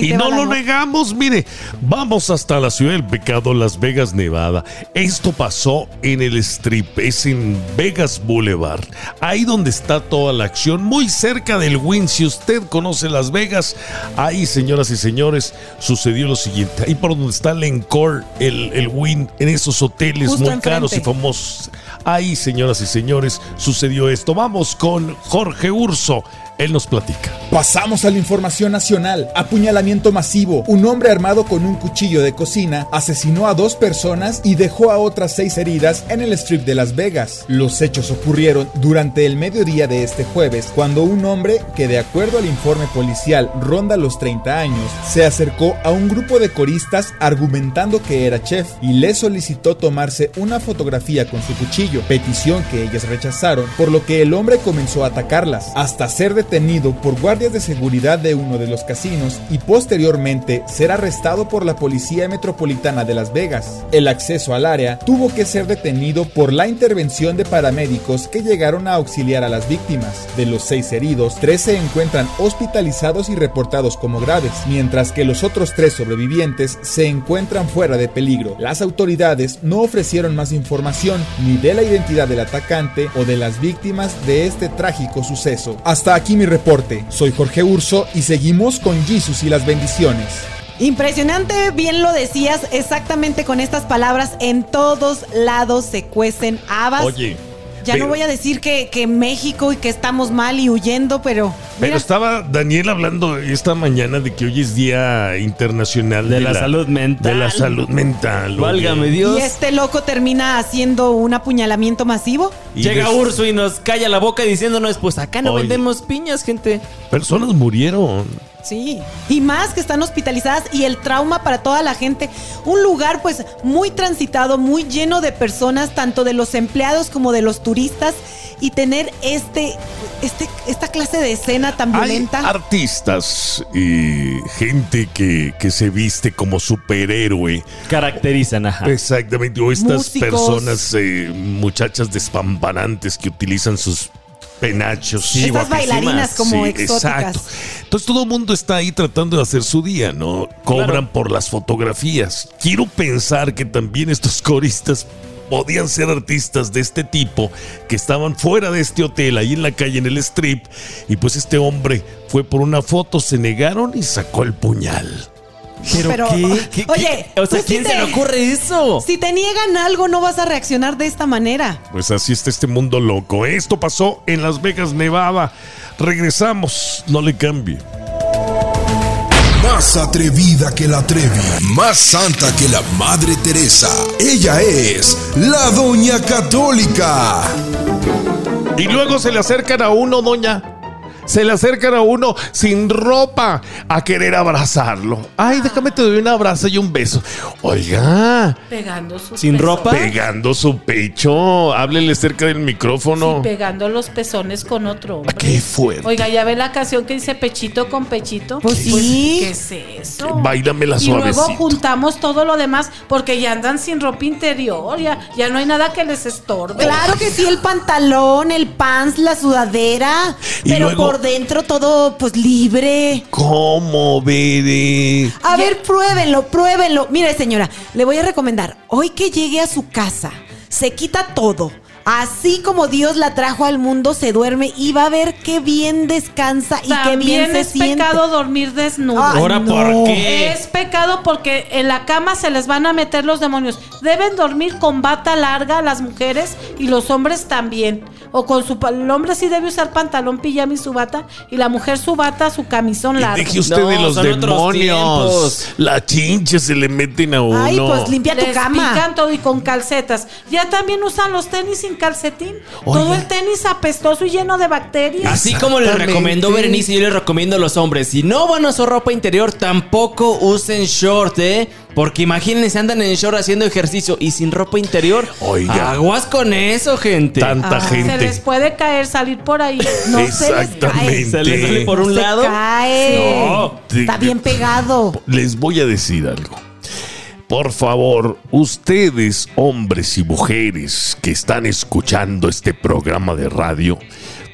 [0.00, 1.44] y no lo negamos, mire,
[1.80, 4.64] vamos hasta la ciudad del pecado, Las Vegas, Nevada.
[4.94, 8.84] Esto pasó en el strip, es en Vegas Boulevard,
[9.20, 12.08] ahí donde está toda la acción, muy cerca del Win.
[12.08, 13.76] Si usted conoce Las Vegas,
[14.16, 16.84] ahí, señoras y señores, sucedió lo siguiente.
[16.86, 21.00] Ahí por donde está el Encore, el, el Win, en esos hoteles muy caros y
[21.00, 21.70] famosos.
[22.04, 24.34] Ahí, señoras y señores, sucedió esto.
[24.34, 26.24] Vamos con Jorge Urso
[26.58, 27.30] él nos platica.
[27.50, 29.28] Pasamos a la información nacional.
[29.34, 30.64] Apuñalamiento masivo.
[30.66, 34.98] Un hombre armado con un cuchillo de cocina asesinó a dos personas y dejó a
[34.98, 37.44] otras seis heridas en el strip de Las Vegas.
[37.48, 42.38] Los hechos ocurrieron durante el mediodía de este jueves, cuando un hombre que de acuerdo
[42.38, 48.02] al informe policial ronda los 30 años, se acercó a un grupo de coristas argumentando
[48.02, 53.06] que era chef y le solicitó tomarse una fotografía con su cuchillo, petición que ellas
[53.08, 57.52] rechazaron, por lo que el hombre comenzó a atacarlas, hasta ser detenido detenido por guardias
[57.52, 63.04] de seguridad de uno de los casinos y posteriormente ser arrestado por la Policía Metropolitana
[63.04, 63.84] de Las Vegas.
[63.92, 68.88] El acceso al área tuvo que ser detenido por la intervención de paramédicos que llegaron
[68.88, 70.26] a auxiliar a las víctimas.
[70.36, 75.44] De los seis heridos, tres se encuentran hospitalizados y reportados como graves, mientras que los
[75.44, 78.56] otros tres sobrevivientes se encuentran fuera de peligro.
[78.58, 83.60] Las autoridades no ofrecieron más información ni de la identidad del atacante o de las
[83.60, 85.76] víctimas de este trágico suceso.
[85.84, 87.04] Hasta aquí mi reporte.
[87.08, 90.26] Soy Jorge Urso y seguimos con Jesus y las bendiciones.
[90.78, 97.04] Impresionante, bien lo decías, exactamente con estas palabras, en todos lados se cuecen habas.
[97.04, 97.36] Oye.
[97.84, 101.54] Ya no voy a decir que, México y que estamos mal y huyendo, pero.
[101.80, 106.86] Pero estaba Daniel hablando esta mañana de que hoy es Día Internacional de, la, Salud
[106.86, 107.32] Mental.
[107.32, 108.56] De la Salud Mental.
[108.56, 109.38] Válgame Dios.
[109.38, 112.52] Y este loco termina haciendo un apuñalamiento masivo.
[112.74, 116.80] Llega Urso y nos calla la boca diciéndonos: Pues acá no vendemos piñas, gente.
[117.10, 118.51] Personas murieron.
[118.62, 122.30] Sí, y más que están hospitalizadas y el trauma para toda la gente.
[122.64, 127.42] Un lugar pues muy transitado, muy lleno de personas, tanto de los empleados como de
[127.42, 128.14] los turistas
[128.60, 129.74] y tener este,
[130.22, 132.38] este esta clase de escena tan violenta.
[132.38, 137.64] Hay artistas y gente que, que se viste como superhéroe.
[137.88, 138.88] Caracterizan, ajá.
[138.90, 144.10] Exactamente, o estas personas, eh, muchachas despampanantes que utilizan sus
[144.62, 145.26] penachos.
[145.26, 147.04] Sí, Estas bailarinas como exóticas.
[147.04, 147.40] Exacto.
[147.82, 150.48] Entonces todo el mundo está ahí tratando de hacer su día, ¿no?
[150.64, 152.48] Cobran por las fotografías.
[152.60, 155.06] Quiero pensar que también estos coristas
[155.50, 157.50] podían ser artistas de este tipo
[157.88, 160.64] que estaban fuera de este hotel, ahí en la calle, en el strip,
[161.08, 165.28] y pues este hombre fue por una foto, se negaron y sacó el puñal.
[166.06, 166.28] ¿Pero,
[166.70, 166.84] qué?
[166.88, 169.02] Oye, o sea, ¿quién se le ocurre eso?
[169.04, 171.80] Si te niegan algo, no vas a reaccionar de esta manera.
[171.92, 173.46] Pues así está este mundo loco.
[173.46, 175.52] Esto pasó en Las Vegas, Nevada.
[175.98, 177.78] Regresamos, no le cambie.
[179.62, 181.40] Más atrevida que la Trevi,
[181.74, 183.88] más santa que la Madre Teresa.
[184.20, 187.42] Ella es la Doña Católica.
[188.76, 190.71] Y luego se le acercan a uno, doña
[191.24, 195.20] se le acercan a uno sin ropa a querer abrazarlo.
[195.36, 197.22] Ay, déjame te doy un abrazo y un beso.
[197.62, 198.56] Oiga.
[198.68, 199.90] Pegando su Sin ropa.
[199.90, 201.72] Pegando su pecho.
[201.74, 203.36] Háblele cerca del micrófono.
[203.36, 205.34] Sí, pegando los pezones con otro hombre.
[205.36, 206.06] Qué fuerte.
[206.06, 208.60] Oiga, ya ve la canción que dice pechito con pechito.
[208.60, 209.38] Pues, pues sí.
[209.40, 210.34] ¿Qué es eso?
[210.36, 214.98] Báilame la Y luego juntamos todo lo demás porque ya andan sin ropa interior.
[214.98, 216.82] Ya, ya no hay nada que les estorbe.
[216.82, 220.36] Claro que sí, el pantalón, el pants, la sudadera.
[220.64, 223.24] Y pero luego por dentro todo pues libre.
[223.28, 225.30] ¿Cómo, Bere?
[225.42, 227.08] A ver, pruébenlo, pruébenlo.
[227.10, 230.32] Mire, señora, le voy a recomendar, hoy que llegue a su casa,
[230.70, 231.70] se quita todo
[232.04, 236.06] Así como Dios la trajo al mundo, se duerme y va a ver qué bien
[236.06, 239.22] descansa y qué bien se es pecado dormir desnudo.
[239.22, 240.52] ¿Ahora por qué?
[240.52, 243.78] Es pecado porque en la cama se les van a meter los demonios.
[244.00, 248.04] Deben dormir con bata larga las mujeres y los hombres también.
[248.34, 251.68] O con su el hombre sí debe usar pantalón, pijama y su bata y la
[251.68, 253.36] mujer su bata, su camisón largo.
[253.36, 255.68] Deje usted de los demonios.
[255.76, 257.62] La chinche se le meten a uno.
[257.62, 258.90] Ay, pues limpia tu Les cama.
[258.94, 260.26] pican todo y con calcetas.
[260.50, 262.54] Ya también usan los tenis calcetín.
[262.84, 265.32] Todo el tenis apestoso y lleno de bacterias.
[265.32, 268.70] Así como le recomendó Berenice, yo le recomiendo a los hombres, si no van a
[268.70, 271.68] usar ropa interior, tampoco usen short, ¿eh?
[271.94, 275.28] Porque imagínense, andan en short haciendo ejercicio y sin ropa interior.
[275.40, 275.92] Oiga.
[275.92, 277.40] Aguas con eso, gente.
[277.40, 278.12] Tanta Ah, gente.
[278.18, 279.78] Se les puede caer salir por ahí.
[280.08, 280.62] No se les cae.
[280.64, 281.30] Exactamente.
[281.30, 282.42] Se les sale por No un se lado.
[282.44, 283.46] cae.
[283.46, 283.80] No.
[283.94, 285.20] Está bien pegado.
[285.26, 286.56] Les voy a decir algo.
[287.52, 293.98] Por favor, ustedes, hombres y mujeres que están escuchando este programa de radio,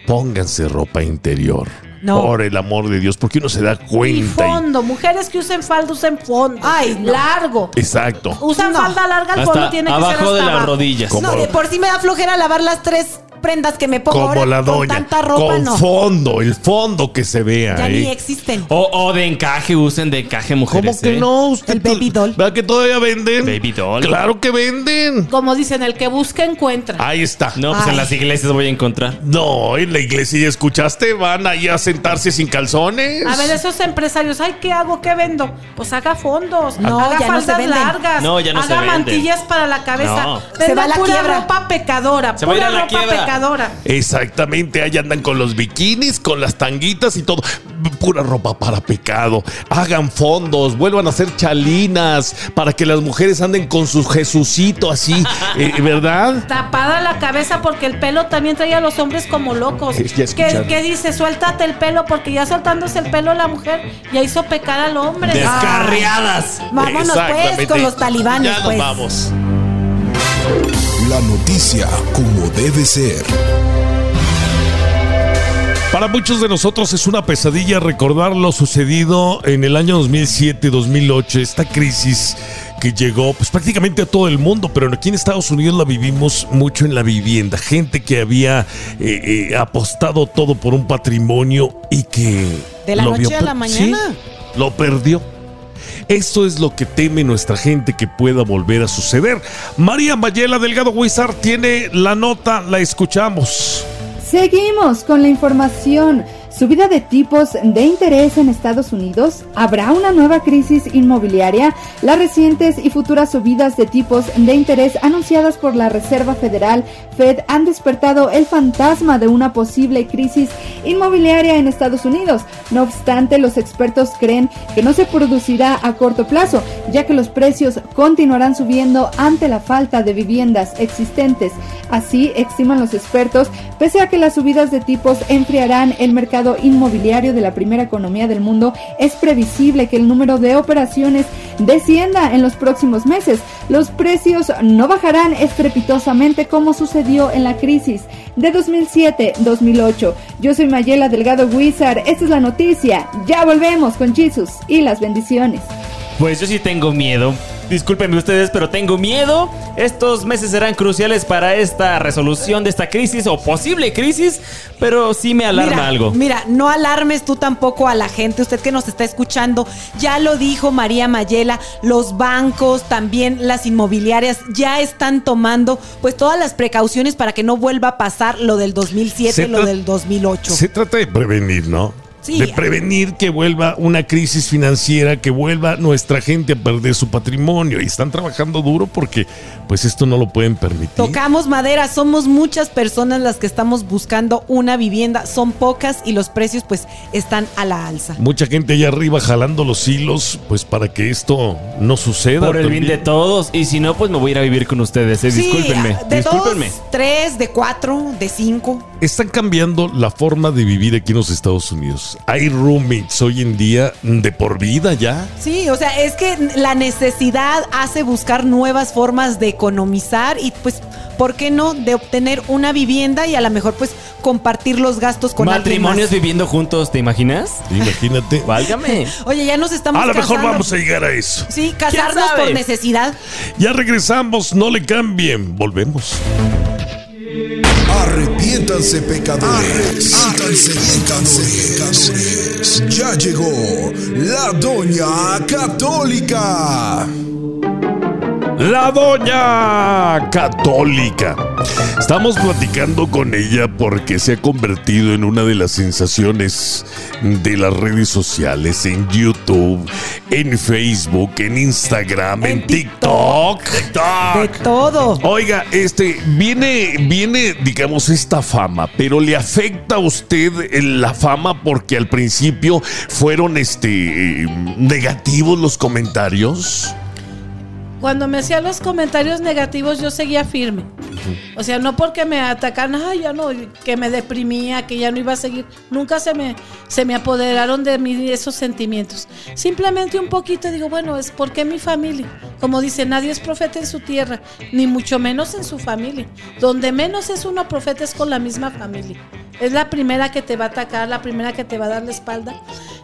[0.05, 1.69] pónganse ropa interior.
[2.03, 2.23] No.
[2.23, 4.19] Por el amor de Dios, porque uno se da cuenta.
[4.49, 4.83] y- fondo.
[4.83, 6.61] Mujeres que usen falda usen fondo.
[6.65, 7.13] Ay, no.
[7.13, 7.71] largo.
[7.77, 8.37] Exacto.
[8.41, 8.81] Usan No.
[8.81, 10.67] falda larga, el fondo Hasta tiene que ser abajo hasta de las abajo.
[10.67, 11.11] rodillas.
[11.13, 14.19] Como- No, de por sí me da flojera lavar las tres prendas que me pongo
[14.19, 15.77] Como ahora la con tanta ropa, con no.
[15.77, 17.77] fondo, el fondo que se vea.
[17.77, 18.01] Ya ¿eh?
[18.01, 18.65] ni existen.
[18.69, 20.97] O, o de encaje, usen de encaje mujeres.
[20.97, 21.21] ¿Cómo que ¿eh?
[21.21, 21.49] no?
[21.49, 22.35] Usted El baby doll.
[22.37, 23.47] ¿Verdad que todavía venden?
[23.47, 24.03] Baby doll.
[24.05, 25.25] Claro que venden.
[25.27, 26.97] Como dicen, el que busca encuentra.
[27.07, 27.53] Ahí está.
[27.57, 27.91] No, pues Ay.
[27.91, 29.19] en las iglesias voy a encontrar.
[29.23, 31.13] No, en la iglesia, ¿ya escuchaste?
[31.15, 33.25] Van ahí a sentarse sin calzones.
[33.27, 35.01] A ver, esos empresarios, ay, ¿qué hago?
[35.01, 35.51] ¿Qué vendo?
[35.77, 37.71] Pues haga fondos, No, haga ya no se faldas venden.
[37.81, 40.23] largas, No, ya no se haga mantillas para la cabeza.
[40.25, 40.43] No.
[40.59, 41.41] Se va a la pura quiebra.
[41.41, 43.17] ropa pecadora, Se va a ir a la ropa quiebra.
[43.29, 43.71] Pecadora.
[43.85, 47.43] Exactamente, ahí andan con los bikinis, con las tanguitas y todo.
[48.01, 49.45] Pura ropa para pecado.
[49.69, 55.23] Hagan fondos, vuelvan a hacer chalinas para que las mujeres anden con su Jesucito así,
[55.59, 56.47] eh, ¿verdad?
[56.49, 59.97] Tapada la cabeza porque el pelo también trae a los hombres como locos.
[59.97, 61.13] ¿Qué, dice?
[61.13, 65.35] Suéltate el pelo porque ya soltándose el pelo la mujer ya hizo pecar al hombre.
[65.35, 66.63] Descarriadas.
[66.73, 67.17] Vámonos
[67.57, 68.79] pues con los talibanes, Ya nos pues.
[68.79, 69.33] vamos.
[71.09, 73.25] La noticia como debe ser.
[75.91, 81.65] Para muchos de nosotros es una pesadilla recordar lo sucedido en el año 2007-2008, esta
[81.65, 82.37] crisis
[82.83, 86.47] que llegó pues prácticamente a todo el mundo, pero aquí en Estados Unidos la vivimos
[86.51, 88.67] mucho en la vivienda, gente que había
[89.01, 92.47] eh, eh, apostado todo por un patrimonio y que...
[92.87, 93.99] De la lo noche a la mañana.
[94.11, 95.38] Sí, lo perdió.
[96.09, 99.41] Esto es lo que teme nuestra gente que pueda volver a suceder.
[99.77, 103.85] María Mayela Delgado Huizar tiene la nota, la escuchamos.
[104.25, 106.25] Seguimos con la información.
[106.59, 109.45] Subida de tipos de interés en Estados Unidos.
[109.55, 111.73] ¿Habrá una nueva crisis inmobiliaria?
[112.03, 116.83] Las recientes y futuras subidas de tipos de interés anunciadas por la Reserva Federal
[117.17, 120.51] Fed han despertado el fantasma de una posible crisis
[120.85, 122.43] inmobiliaria en Estados Unidos.
[122.73, 127.29] No obstante, los expertos creen que no se producirá a corto plazo, ya que los
[127.29, 131.53] precios continuarán subiendo ante la falta de viviendas existentes.
[131.91, 133.49] Así, estiman los expertos,
[133.79, 138.27] pese a que las subidas de tipos enfriarán el mercado inmobiliario de la primera economía
[138.27, 141.27] del mundo, es previsible que el número de operaciones
[141.59, 143.41] descienda en los próximos meses.
[143.69, 148.03] Los precios no bajarán estrepitosamente como sucedió en la crisis
[148.37, 150.15] de 2007-2008.
[150.41, 153.09] Yo soy Mayela Delgado Wizard, esta es la noticia.
[153.27, 155.61] Ya volvemos con Jesus y las bendiciones.
[156.19, 157.33] Pues yo sí tengo miedo.
[157.71, 159.51] Discúlpenme ustedes, pero tengo miedo.
[159.77, 164.41] Estos meses serán cruciales para esta resolución de esta crisis o posible crisis,
[164.81, 166.11] pero sí me alarma mira, algo.
[166.11, 169.69] Mira, no alarmes tú tampoco a la gente, usted que nos está escuchando,
[170.01, 176.39] ya lo dijo María Mayela, los bancos, también las inmobiliarias ya están tomando pues todas
[176.39, 180.55] las precauciones para que no vuelva a pasar lo del 2007, Se lo del 2008.
[180.55, 182.08] Se trata de prevenir, ¿no?
[182.21, 182.39] Sí.
[182.39, 187.81] De prevenir que vuelva una crisis financiera, que vuelva nuestra gente a perder su patrimonio.
[187.81, 189.27] Y están trabajando duro porque,
[189.69, 190.95] pues, esto no lo pueden permitir.
[190.97, 196.29] Tocamos madera, somos muchas personas las que estamos buscando una vivienda, son pocas y los
[196.29, 198.17] precios pues están a la alza.
[198.19, 202.47] Mucha gente allá arriba jalando los hilos, pues, para que esto no suceda.
[202.47, 203.51] Por el bien de todos.
[203.53, 205.23] Y si no, pues me voy a ir a vivir con ustedes.
[205.25, 205.31] eh.
[205.31, 205.97] Sí, Discúlpenme.
[206.09, 206.67] de Discúlpenme.
[206.69, 208.83] dos, tres, de cuatro, de cinco.
[209.01, 212.08] Están cambiando la forma de vivir aquí en los Estados Unidos.
[212.27, 215.27] Hay roommates hoy en día de por vida ya.
[215.41, 220.81] Sí, o sea, es que la necesidad hace buscar nuevas formas de economizar y pues,
[221.19, 221.75] ¿por qué no?
[221.75, 223.91] De obtener una vivienda y a lo mejor pues
[224.23, 227.51] compartir los gastos con Matrimonios viviendo juntos, ¿te imaginas?
[227.71, 228.43] Imagínate.
[228.47, 229.07] Válgame.
[229.25, 230.53] Oye, ya nos estamos A lo mejor casando.
[230.53, 231.47] vamos a llegar a eso.
[231.49, 233.15] Sí, casarnos por necesidad.
[233.59, 235.57] Ya regresamos, no le cambien.
[235.57, 236.15] Volvemos.
[237.29, 240.15] Arrepiéntanse pecadores.
[240.15, 242.83] Arrepiéntanse pecadores.
[242.89, 247.07] Ya llegó la Doña Católica.
[248.59, 251.37] La Doña Católica.
[251.97, 256.85] Estamos platicando con ella porque se ha convertido en una de las sensaciones
[257.23, 259.89] de las redes sociales, en YouTube,
[260.33, 263.63] en Facebook, en Instagram, en, En TikTok.
[263.63, 264.63] De TikTok.
[264.65, 265.21] todo.
[265.23, 270.53] Oiga, este, viene, viene, digamos, esta fama, pero le afecta a usted
[270.83, 274.47] la fama porque al principio fueron, este, eh,
[274.77, 276.93] negativos los comentarios.
[278.01, 280.85] Cuando me hacían los comentarios negativos, yo seguía firme.
[281.57, 283.49] O sea, no porque me atacan, ay, ya no,
[283.85, 285.67] que me deprimía, que ya no iba a seguir.
[285.91, 286.55] Nunca se me,
[286.87, 289.27] se me apoderaron de mí esos sentimientos.
[289.55, 292.27] Simplemente un poquito digo, bueno, es porque mi familia.
[292.61, 294.41] Como dice, nadie es profeta en su tierra,
[294.73, 296.27] ni mucho menos en su familia.
[296.61, 299.19] Donde menos es uno profeta es con la misma familia.
[299.61, 302.05] Es la primera que te va a atacar, la primera que te va a dar
[302.05, 302.55] la espalda.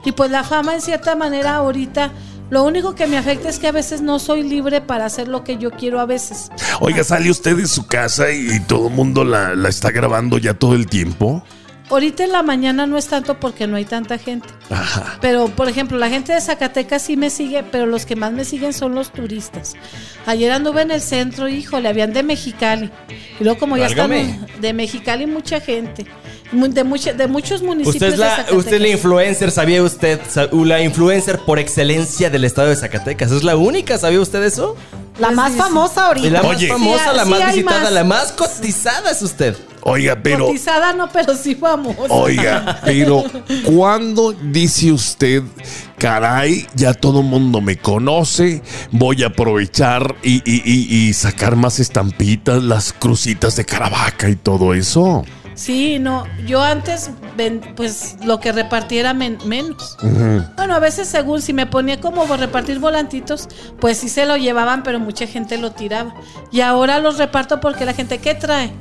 [0.05, 2.13] Y pues la fama, en cierta manera, ahorita.
[2.51, 5.45] Lo único que me afecta es que a veces no soy libre para hacer lo
[5.45, 6.51] que yo quiero a veces.
[6.81, 10.39] Oiga, sale usted de su casa y, y todo el mundo la, la está grabando
[10.39, 11.43] ya todo el tiempo.
[11.91, 14.49] Ahorita en la mañana no es tanto porque no hay tanta gente.
[14.71, 15.19] Ajá.
[15.21, 18.45] Pero, por ejemplo, la gente de Zacatecas sí me sigue, pero los que más me
[18.47, 19.75] siguen son los turistas.
[20.25, 22.91] Ayer anduve en el centro, híjole, habían de Mexicali.
[23.39, 24.11] Y luego como ya están
[24.61, 26.07] de Mexicali mucha gente.
[26.53, 28.59] De, mucha- de muchos municipios Usted es, de la, Zacatecas.
[28.59, 30.21] usted es la influencer, ¿sabía usted?
[30.53, 33.33] La influencer por excelencia del estado de Zacatecas.
[33.33, 33.99] ¿Es la única?
[33.99, 34.77] ¿Sabía usted eso?
[35.19, 36.31] La Pues más sí, famosa Y ahorita.
[36.31, 36.69] la Oye.
[36.69, 37.93] más famosa, Sí, la sí más visitada, más.
[37.93, 39.57] la más cotizada es usted.
[39.83, 40.47] Oiga, pero.
[40.47, 42.03] Cotizada no, pero sí famosa.
[42.09, 43.25] Oiga, pero
[43.65, 45.43] ¿cuándo dice usted,
[45.99, 51.57] caray, ya todo el mundo me conoce, voy a aprovechar y, y- y- y sacar
[51.57, 55.25] más estampitas, las crucitas de Caravaca y todo eso?
[55.55, 59.97] Sí, no, yo antes, ven- pues lo que repartiera men- menos.
[60.57, 63.49] Bueno, a veces según si me ponía como repartir volantitos,
[63.81, 66.15] pues sí se lo llevaban, pero mucha gente lo tiraba.
[66.51, 68.73] Y ahora los reparto porque la gente, ¿qué trae?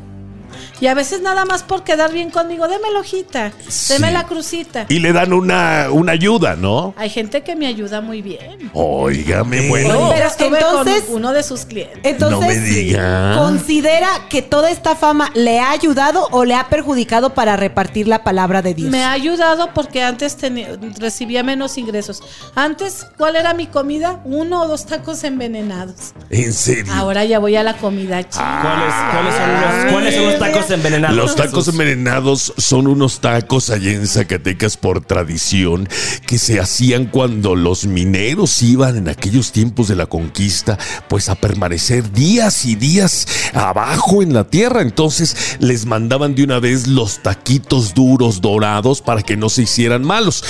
[0.81, 3.51] Y a veces nada más por quedar bien conmigo, deme la hojita,
[3.89, 4.13] deme Sí.
[4.13, 4.85] la crucita.
[4.89, 6.93] Y le dan una, una ayuda, ¿no?
[6.97, 8.69] Hay gente que me ayuda muy bien.
[8.73, 11.99] Óigame, Bueno, Pero estuve entonces- con uno de sus clientes.
[12.03, 13.35] Entonces, No me diga.
[13.37, 18.23] ¿considera que toda esta fama le ha ayudado o le ha perjudicado para repartir la
[18.23, 18.89] palabra de Dios?
[18.89, 20.69] Me ha ayudado porque antes tenía-
[20.99, 22.21] recibía menos ingresos.
[22.55, 24.19] Antes, ¿cuál era mi comida?
[24.25, 26.13] Uno o dos tacos envenenados.
[26.29, 26.91] En serio.
[26.93, 28.59] Ahora ya voy a la comida china.
[28.61, 31.15] ¿Cuáles, cuáles son, los, cuáles son los tacos envenenados?
[31.15, 35.87] Los tacos envenenados son unos tacos allá en Zacatecas por tradición
[36.25, 41.35] que se hacían cuando los mineros iban en aquellos tiempos de la conquista, pues a
[41.35, 44.81] permanecer días y días abajo en la tierra.
[44.81, 50.03] Entonces les mandaban de una vez los taquitos duros dorados para que no se hicieran
[50.03, 50.43] malos.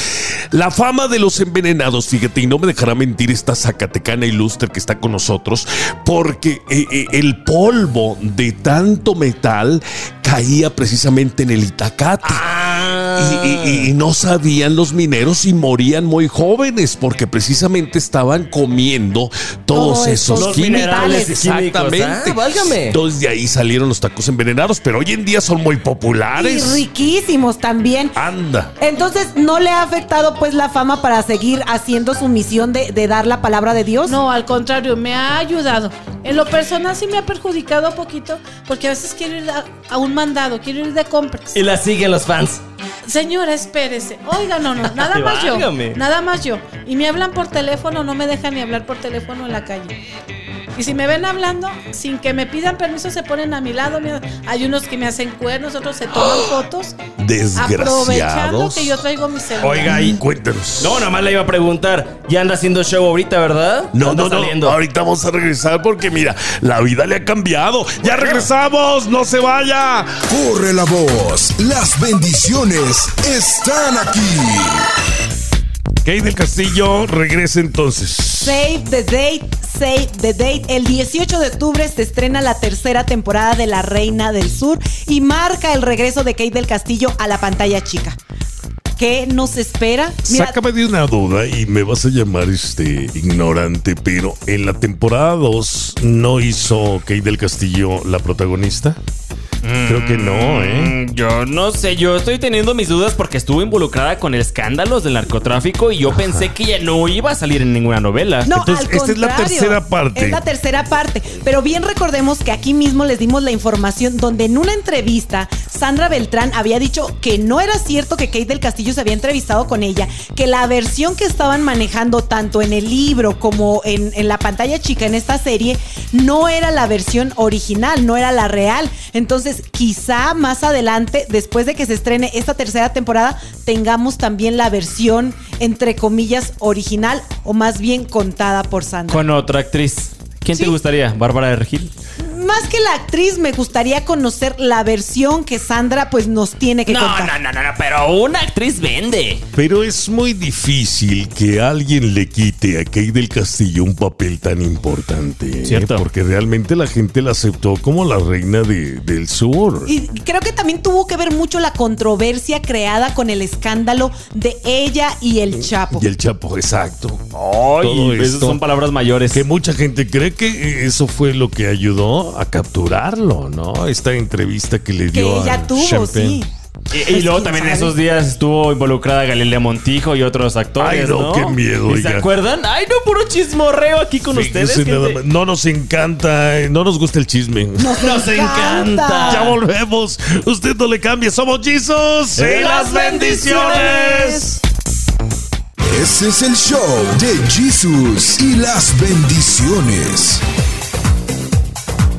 [0.52, 4.80] La fama de los envenenados, fíjate, y no me dejará mentir esta Zacatecana ilustre que
[4.80, 5.68] está con nosotros,
[6.06, 9.82] porque eh, eh, el polvo de tanto metal
[10.22, 12.34] caía precisamente en el Itacate.
[13.44, 19.30] Y, y- y no sabían los mineros y morían muy jóvenes porque precisamente estaban comiendo
[19.66, 20.90] todos esos químicos.
[21.30, 22.04] Exactamente.
[22.04, 22.88] ah, válgame.
[22.88, 26.74] Entonces de ahí salieron los tacos envenenados, pero hoy en día son muy y populares.
[26.74, 28.12] riquísimos también.
[28.16, 28.72] Anda.
[28.82, 33.08] Entonces, ¿no le ha afectado pues la fama para seguir haciendo su misión de, de
[33.08, 34.10] dar la palabra de Dios?
[34.12, 35.90] No, al contrario, me ha ayudado.
[36.24, 38.38] En lo personal sí me ha perjudicado un poquito
[38.68, 41.56] porque a veces quiero ir a, a un mandado, quiero ir de compras.
[41.56, 42.62] Y la siguen los fans.
[43.08, 44.18] Señora, espérese.
[44.26, 45.58] Oiga, no, no, nada más yo.
[45.96, 46.58] Nada más yo.
[46.86, 50.06] Y me hablan por teléfono, no me dejan ni hablar por teléfono en la calle.
[50.78, 54.00] Y si me ven hablando, sin que me pidan permiso, se ponen a mi lado.
[54.48, 56.96] Hay unos que me hacen cuernos, otros se toman fotos.
[56.98, 58.76] Aprovechando Desgraciados.
[58.76, 59.66] que yo traigo mi celular.
[59.68, 60.82] Oiga, y- Cuéntanos.
[60.84, 62.20] No, nada más le iba a preguntar.
[62.30, 63.86] Ya anda haciendo show ahorita, ¿verdad?
[63.94, 64.30] No, no, no.
[64.30, 64.70] saliendo.
[64.72, 67.86] Ahorita vamos a regresar porque mira, la vida le ha cambiado.
[68.04, 70.06] Ya regresamos, no se vaya.
[70.30, 74.20] Corre la voz, las bendiciones están aquí.
[76.06, 78.12] Kate del Castillo regresa entonces.
[78.12, 80.64] Save the date, save the date.
[80.68, 85.22] El 18 de octubre se estrena la tercera temporada de La Reina del Sur y
[85.22, 88.16] marca el regreso de Kate del Castillo a la pantalla chica.
[89.04, 90.14] ¿Qué nos espera?
[90.24, 95.36] Sácame de una duda y me vas a llamar este ignorante, pero en la temporada
[95.36, 98.96] 2 no hizo Kate del Castillo la protagonista.
[99.64, 101.08] Creo que no, ¿eh?
[101.08, 105.14] Mm, yo no sé, yo estoy teniendo mis dudas porque estuvo involucrada con escándalos del
[105.14, 108.46] narcotráfico y yo pensé que ella no iba a salir en ninguna novela.
[108.46, 110.26] No, Entonces, esta es la tercera parte.
[110.26, 111.24] Es la tercera parte.
[111.46, 115.48] Pero bien recordemos que aquí mismo les dimos la información donde en una entrevista
[115.78, 119.68] Sandra Beltrán había dicho que no era cierto que Kate del Castillo se había entrevistado
[119.68, 124.28] con ella, que la versión que estaban manejando tanto en el libro como en, en
[124.28, 125.78] la pantalla chica en esta serie
[126.12, 128.90] no era la versión original, no era la real.
[129.14, 134.70] Entonces, quizá más adelante, después de que se estrene esta tercera temporada, tengamos también la
[134.70, 139.14] versión, entre comillas, original o más bien contada por Sandra.
[139.14, 140.12] Con otra actriz.
[140.40, 141.14] ¿Quién te gustaría?
[141.14, 141.90] ¿Bárbara de Regil?
[142.44, 146.94] Más que la actriz, me gustaría conocer la versión que Sandra pues nos tiene que
[146.94, 147.26] contar.
[147.26, 149.40] No, no, no, no, pero una actriz vende.
[149.56, 154.62] Pero es muy difícil que alguien le quite a Kate del Castillo un papel tan
[154.62, 155.62] importante.
[155.62, 155.66] ¿eh?
[155.66, 155.96] ¿Cierto?
[155.98, 159.86] Porque realmente la gente la aceptó como la reina del sur.
[159.88, 164.58] Y creo que también tuvo que ver mucho la controversia creada con el escándalo de
[164.66, 166.00] ella y el Chapo.
[166.02, 167.18] Y el Chapo, exacto.
[167.82, 169.32] Ay, esas son palabras mayores.
[169.32, 173.88] Que mucha gente cree que eso fue lo que ayudó a capturarlo, ¿no?
[173.88, 176.44] Esta entrevista que le dio que ella tuvo, sí.
[176.92, 181.02] Y, luego también en esos días estuvo involucrada Galilea Montijo y otros actores.
[181.02, 181.96] Ay, no, qué miedo.
[181.98, 182.62] ¿Se acuerdan?
[182.66, 184.86] Ay, no, puro chismorreo aquí con ustedes.
[185.26, 187.66] No nos encanta, eh, no nos gusta el chisme.
[187.66, 189.32] Nos, encanta.
[189.32, 190.20] Ya volvemos.
[190.46, 191.32] Usted no le cambie.
[191.32, 192.40] Somos Jesus.
[192.40, 194.62] ¡Y las bendiciones!
[196.00, 200.42] Ese es el show de Jesus y las bendiciones.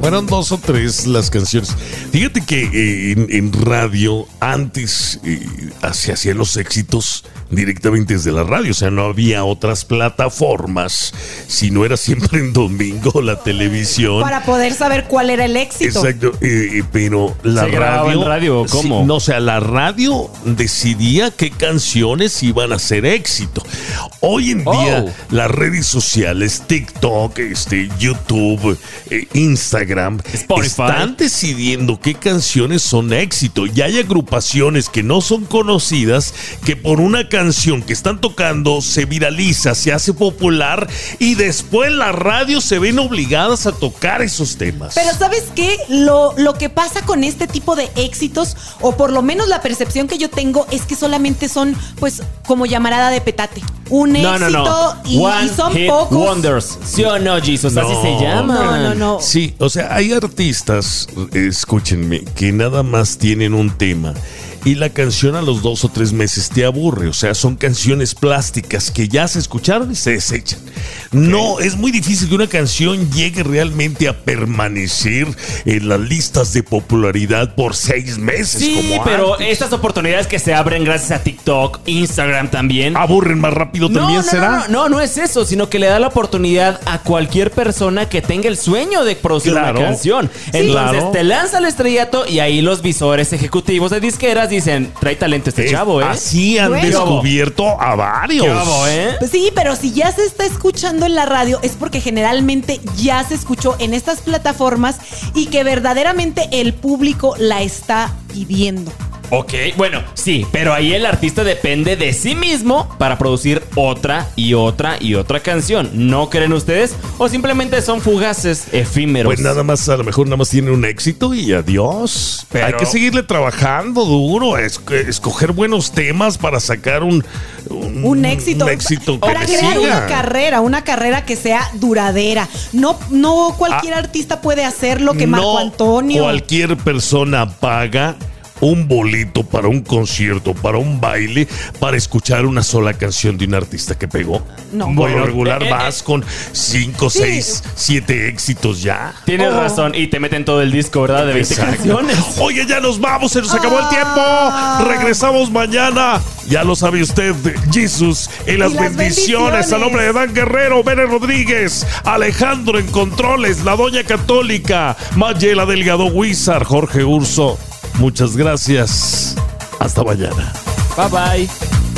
[0.05, 1.75] Fueron dos o tres las canciones.
[2.13, 5.41] Fíjate que eh, en, radio antes eh,
[5.95, 11.15] se hacían los éxitos directamente desde la radio, o sea, no había otras plataformas,
[11.47, 14.21] si no era siempre en domingo la televisión.
[14.21, 16.01] Para poder saber cuál era el éxito.
[16.01, 18.25] Exacto, eh, pero la radio...
[18.25, 19.05] radio ¿Cómo?
[19.07, 23.63] no, o sea, la radio decidía qué canciones iban a ser éxito.
[24.21, 25.11] Hoy en día, oh.
[25.31, 28.79] las redes sociales, TikTok, este, YouTube,
[29.33, 29.94] Instagram,
[30.63, 33.67] están decidiendo qué canciones son éxito.
[33.67, 36.35] Y hay agrupaciones que no son conocidas
[36.65, 40.89] que por una canción que están tocando se viraliza, se hace popular
[41.19, 44.95] y después las radios se ven obligadas a tocar esos temas.
[44.95, 45.77] Pero ¿sabes qué?
[45.89, 50.09] Lo, lo que pasa con este tipo de éxitos, o por lo menos la percepción
[50.09, 53.63] que yo tengo, es que solamente son, pues, como llamarada de petate.
[53.91, 55.19] Un éxito Y,
[55.55, 56.19] son pocos.
[56.19, 56.79] Wonders.
[56.85, 57.77] ¿Sí o no, Jesus?
[57.77, 58.55] Así se llama.
[58.55, 59.19] No, no, no.
[59.21, 64.15] Sí, o sea, hay artistas, escúchenme, que nada más tienen un tema
[64.65, 67.09] y la canción a los dos o tres meses te aburre.
[67.09, 70.59] O sea, son canciones plásticas que ya se escucharon y se desechan.
[71.13, 75.29] No, es muy difícil que una canción llegue realmente a permanecer
[75.65, 78.61] en las listas de popularidad por seis meses.
[78.61, 82.97] Sí, pero estas oportunidades que se abren gracias a TikTok, Instagram también.
[82.97, 84.67] Aburren más rápido también, ¿será?
[84.69, 88.23] No, no, no, es eso, sino que le da la oportunidad a cualquier persona que
[88.23, 90.31] tenga el sueño de producir una canción.
[90.53, 95.51] Entonces te lanza el estrellato y ahí los visores ejecutivos de disqueras dicen, trae talento
[95.51, 96.07] este chavo, ¿eh?
[96.09, 98.47] Así han descubierto a varios.
[98.89, 99.17] ¿eh?
[99.19, 103.23] Pues sí, pero si ya se está escuchando en la radio es porque generalmente ya
[103.25, 104.99] se escuchó en estas plataformas
[105.35, 108.93] y que verdaderamente el público la está pidiendo.
[109.31, 114.55] Ok, bueno, sí, pero ahí el artista depende de sí mismo para producir otra y
[114.55, 115.91] otra y otra canción.
[115.93, 116.95] ¿No creen ustedes?
[117.19, 119.31] ¿O simplemente son fugaces, efímeros?
[119.31, 122.47] Pues nada más, a lo mejor nada más tiene un éxito y adiós.
[122.51, 122.67] Pero...
[122.67, 127.25] Hay que seguirle trabajando duro, escoger buenos temas para sacar un,
[127.71, 128.69] un, éxito.
[128.69, 132.49] éxito para crear una carrera, una carrera que sea duradera.
[132.73, 133.99] No, no cualquier ah.
[133.99, 136.23] artista puede hacer lo que Marco Antonio.
[136.23, 138.17] Cualquier persona paga
[138.61, 141.47] un boleto para un concierto, para un baile,
[141.81, 144.45] para escuchar una sola canción de un artista que pegó.
[144.73, 144.93] No.
[144.93, 146.05] Bueno, regular eh, eh, vas eh.
[146.05, 149.15] con 5, 6, 7 éxitos ya.
[149.25, 149.61] Tienes oh.
[149.61, 149.95] razón.
[149.95, 151.27] Y te meten todo el disco, ¿verdad?
[151.27, 152.19] De 20 canciones.
[152.39, 154.15] Oye, ya nos vamos, se nos acabó el tiempo.
[154.17, 154.85] Ah.
[154.87, 156.21] Regresamos mañana.
[156.49, 157.35] Ya lo sabe usted,
[157.73, 159.73] Jesus y las, bendiciones.
[159.73, 166.07] A nombre de Dan Guerrero, Bene Rodríguez, Alejandro en Controles, la Doña Católica, Mayela Delgado
[166.07, 167.59] Wizard, Jorge Urso.
[167.99, 169.37] Muchas gracias.
[169.79, 170.53] Hasta mañana.
[170.97, 171.94] Bye bye.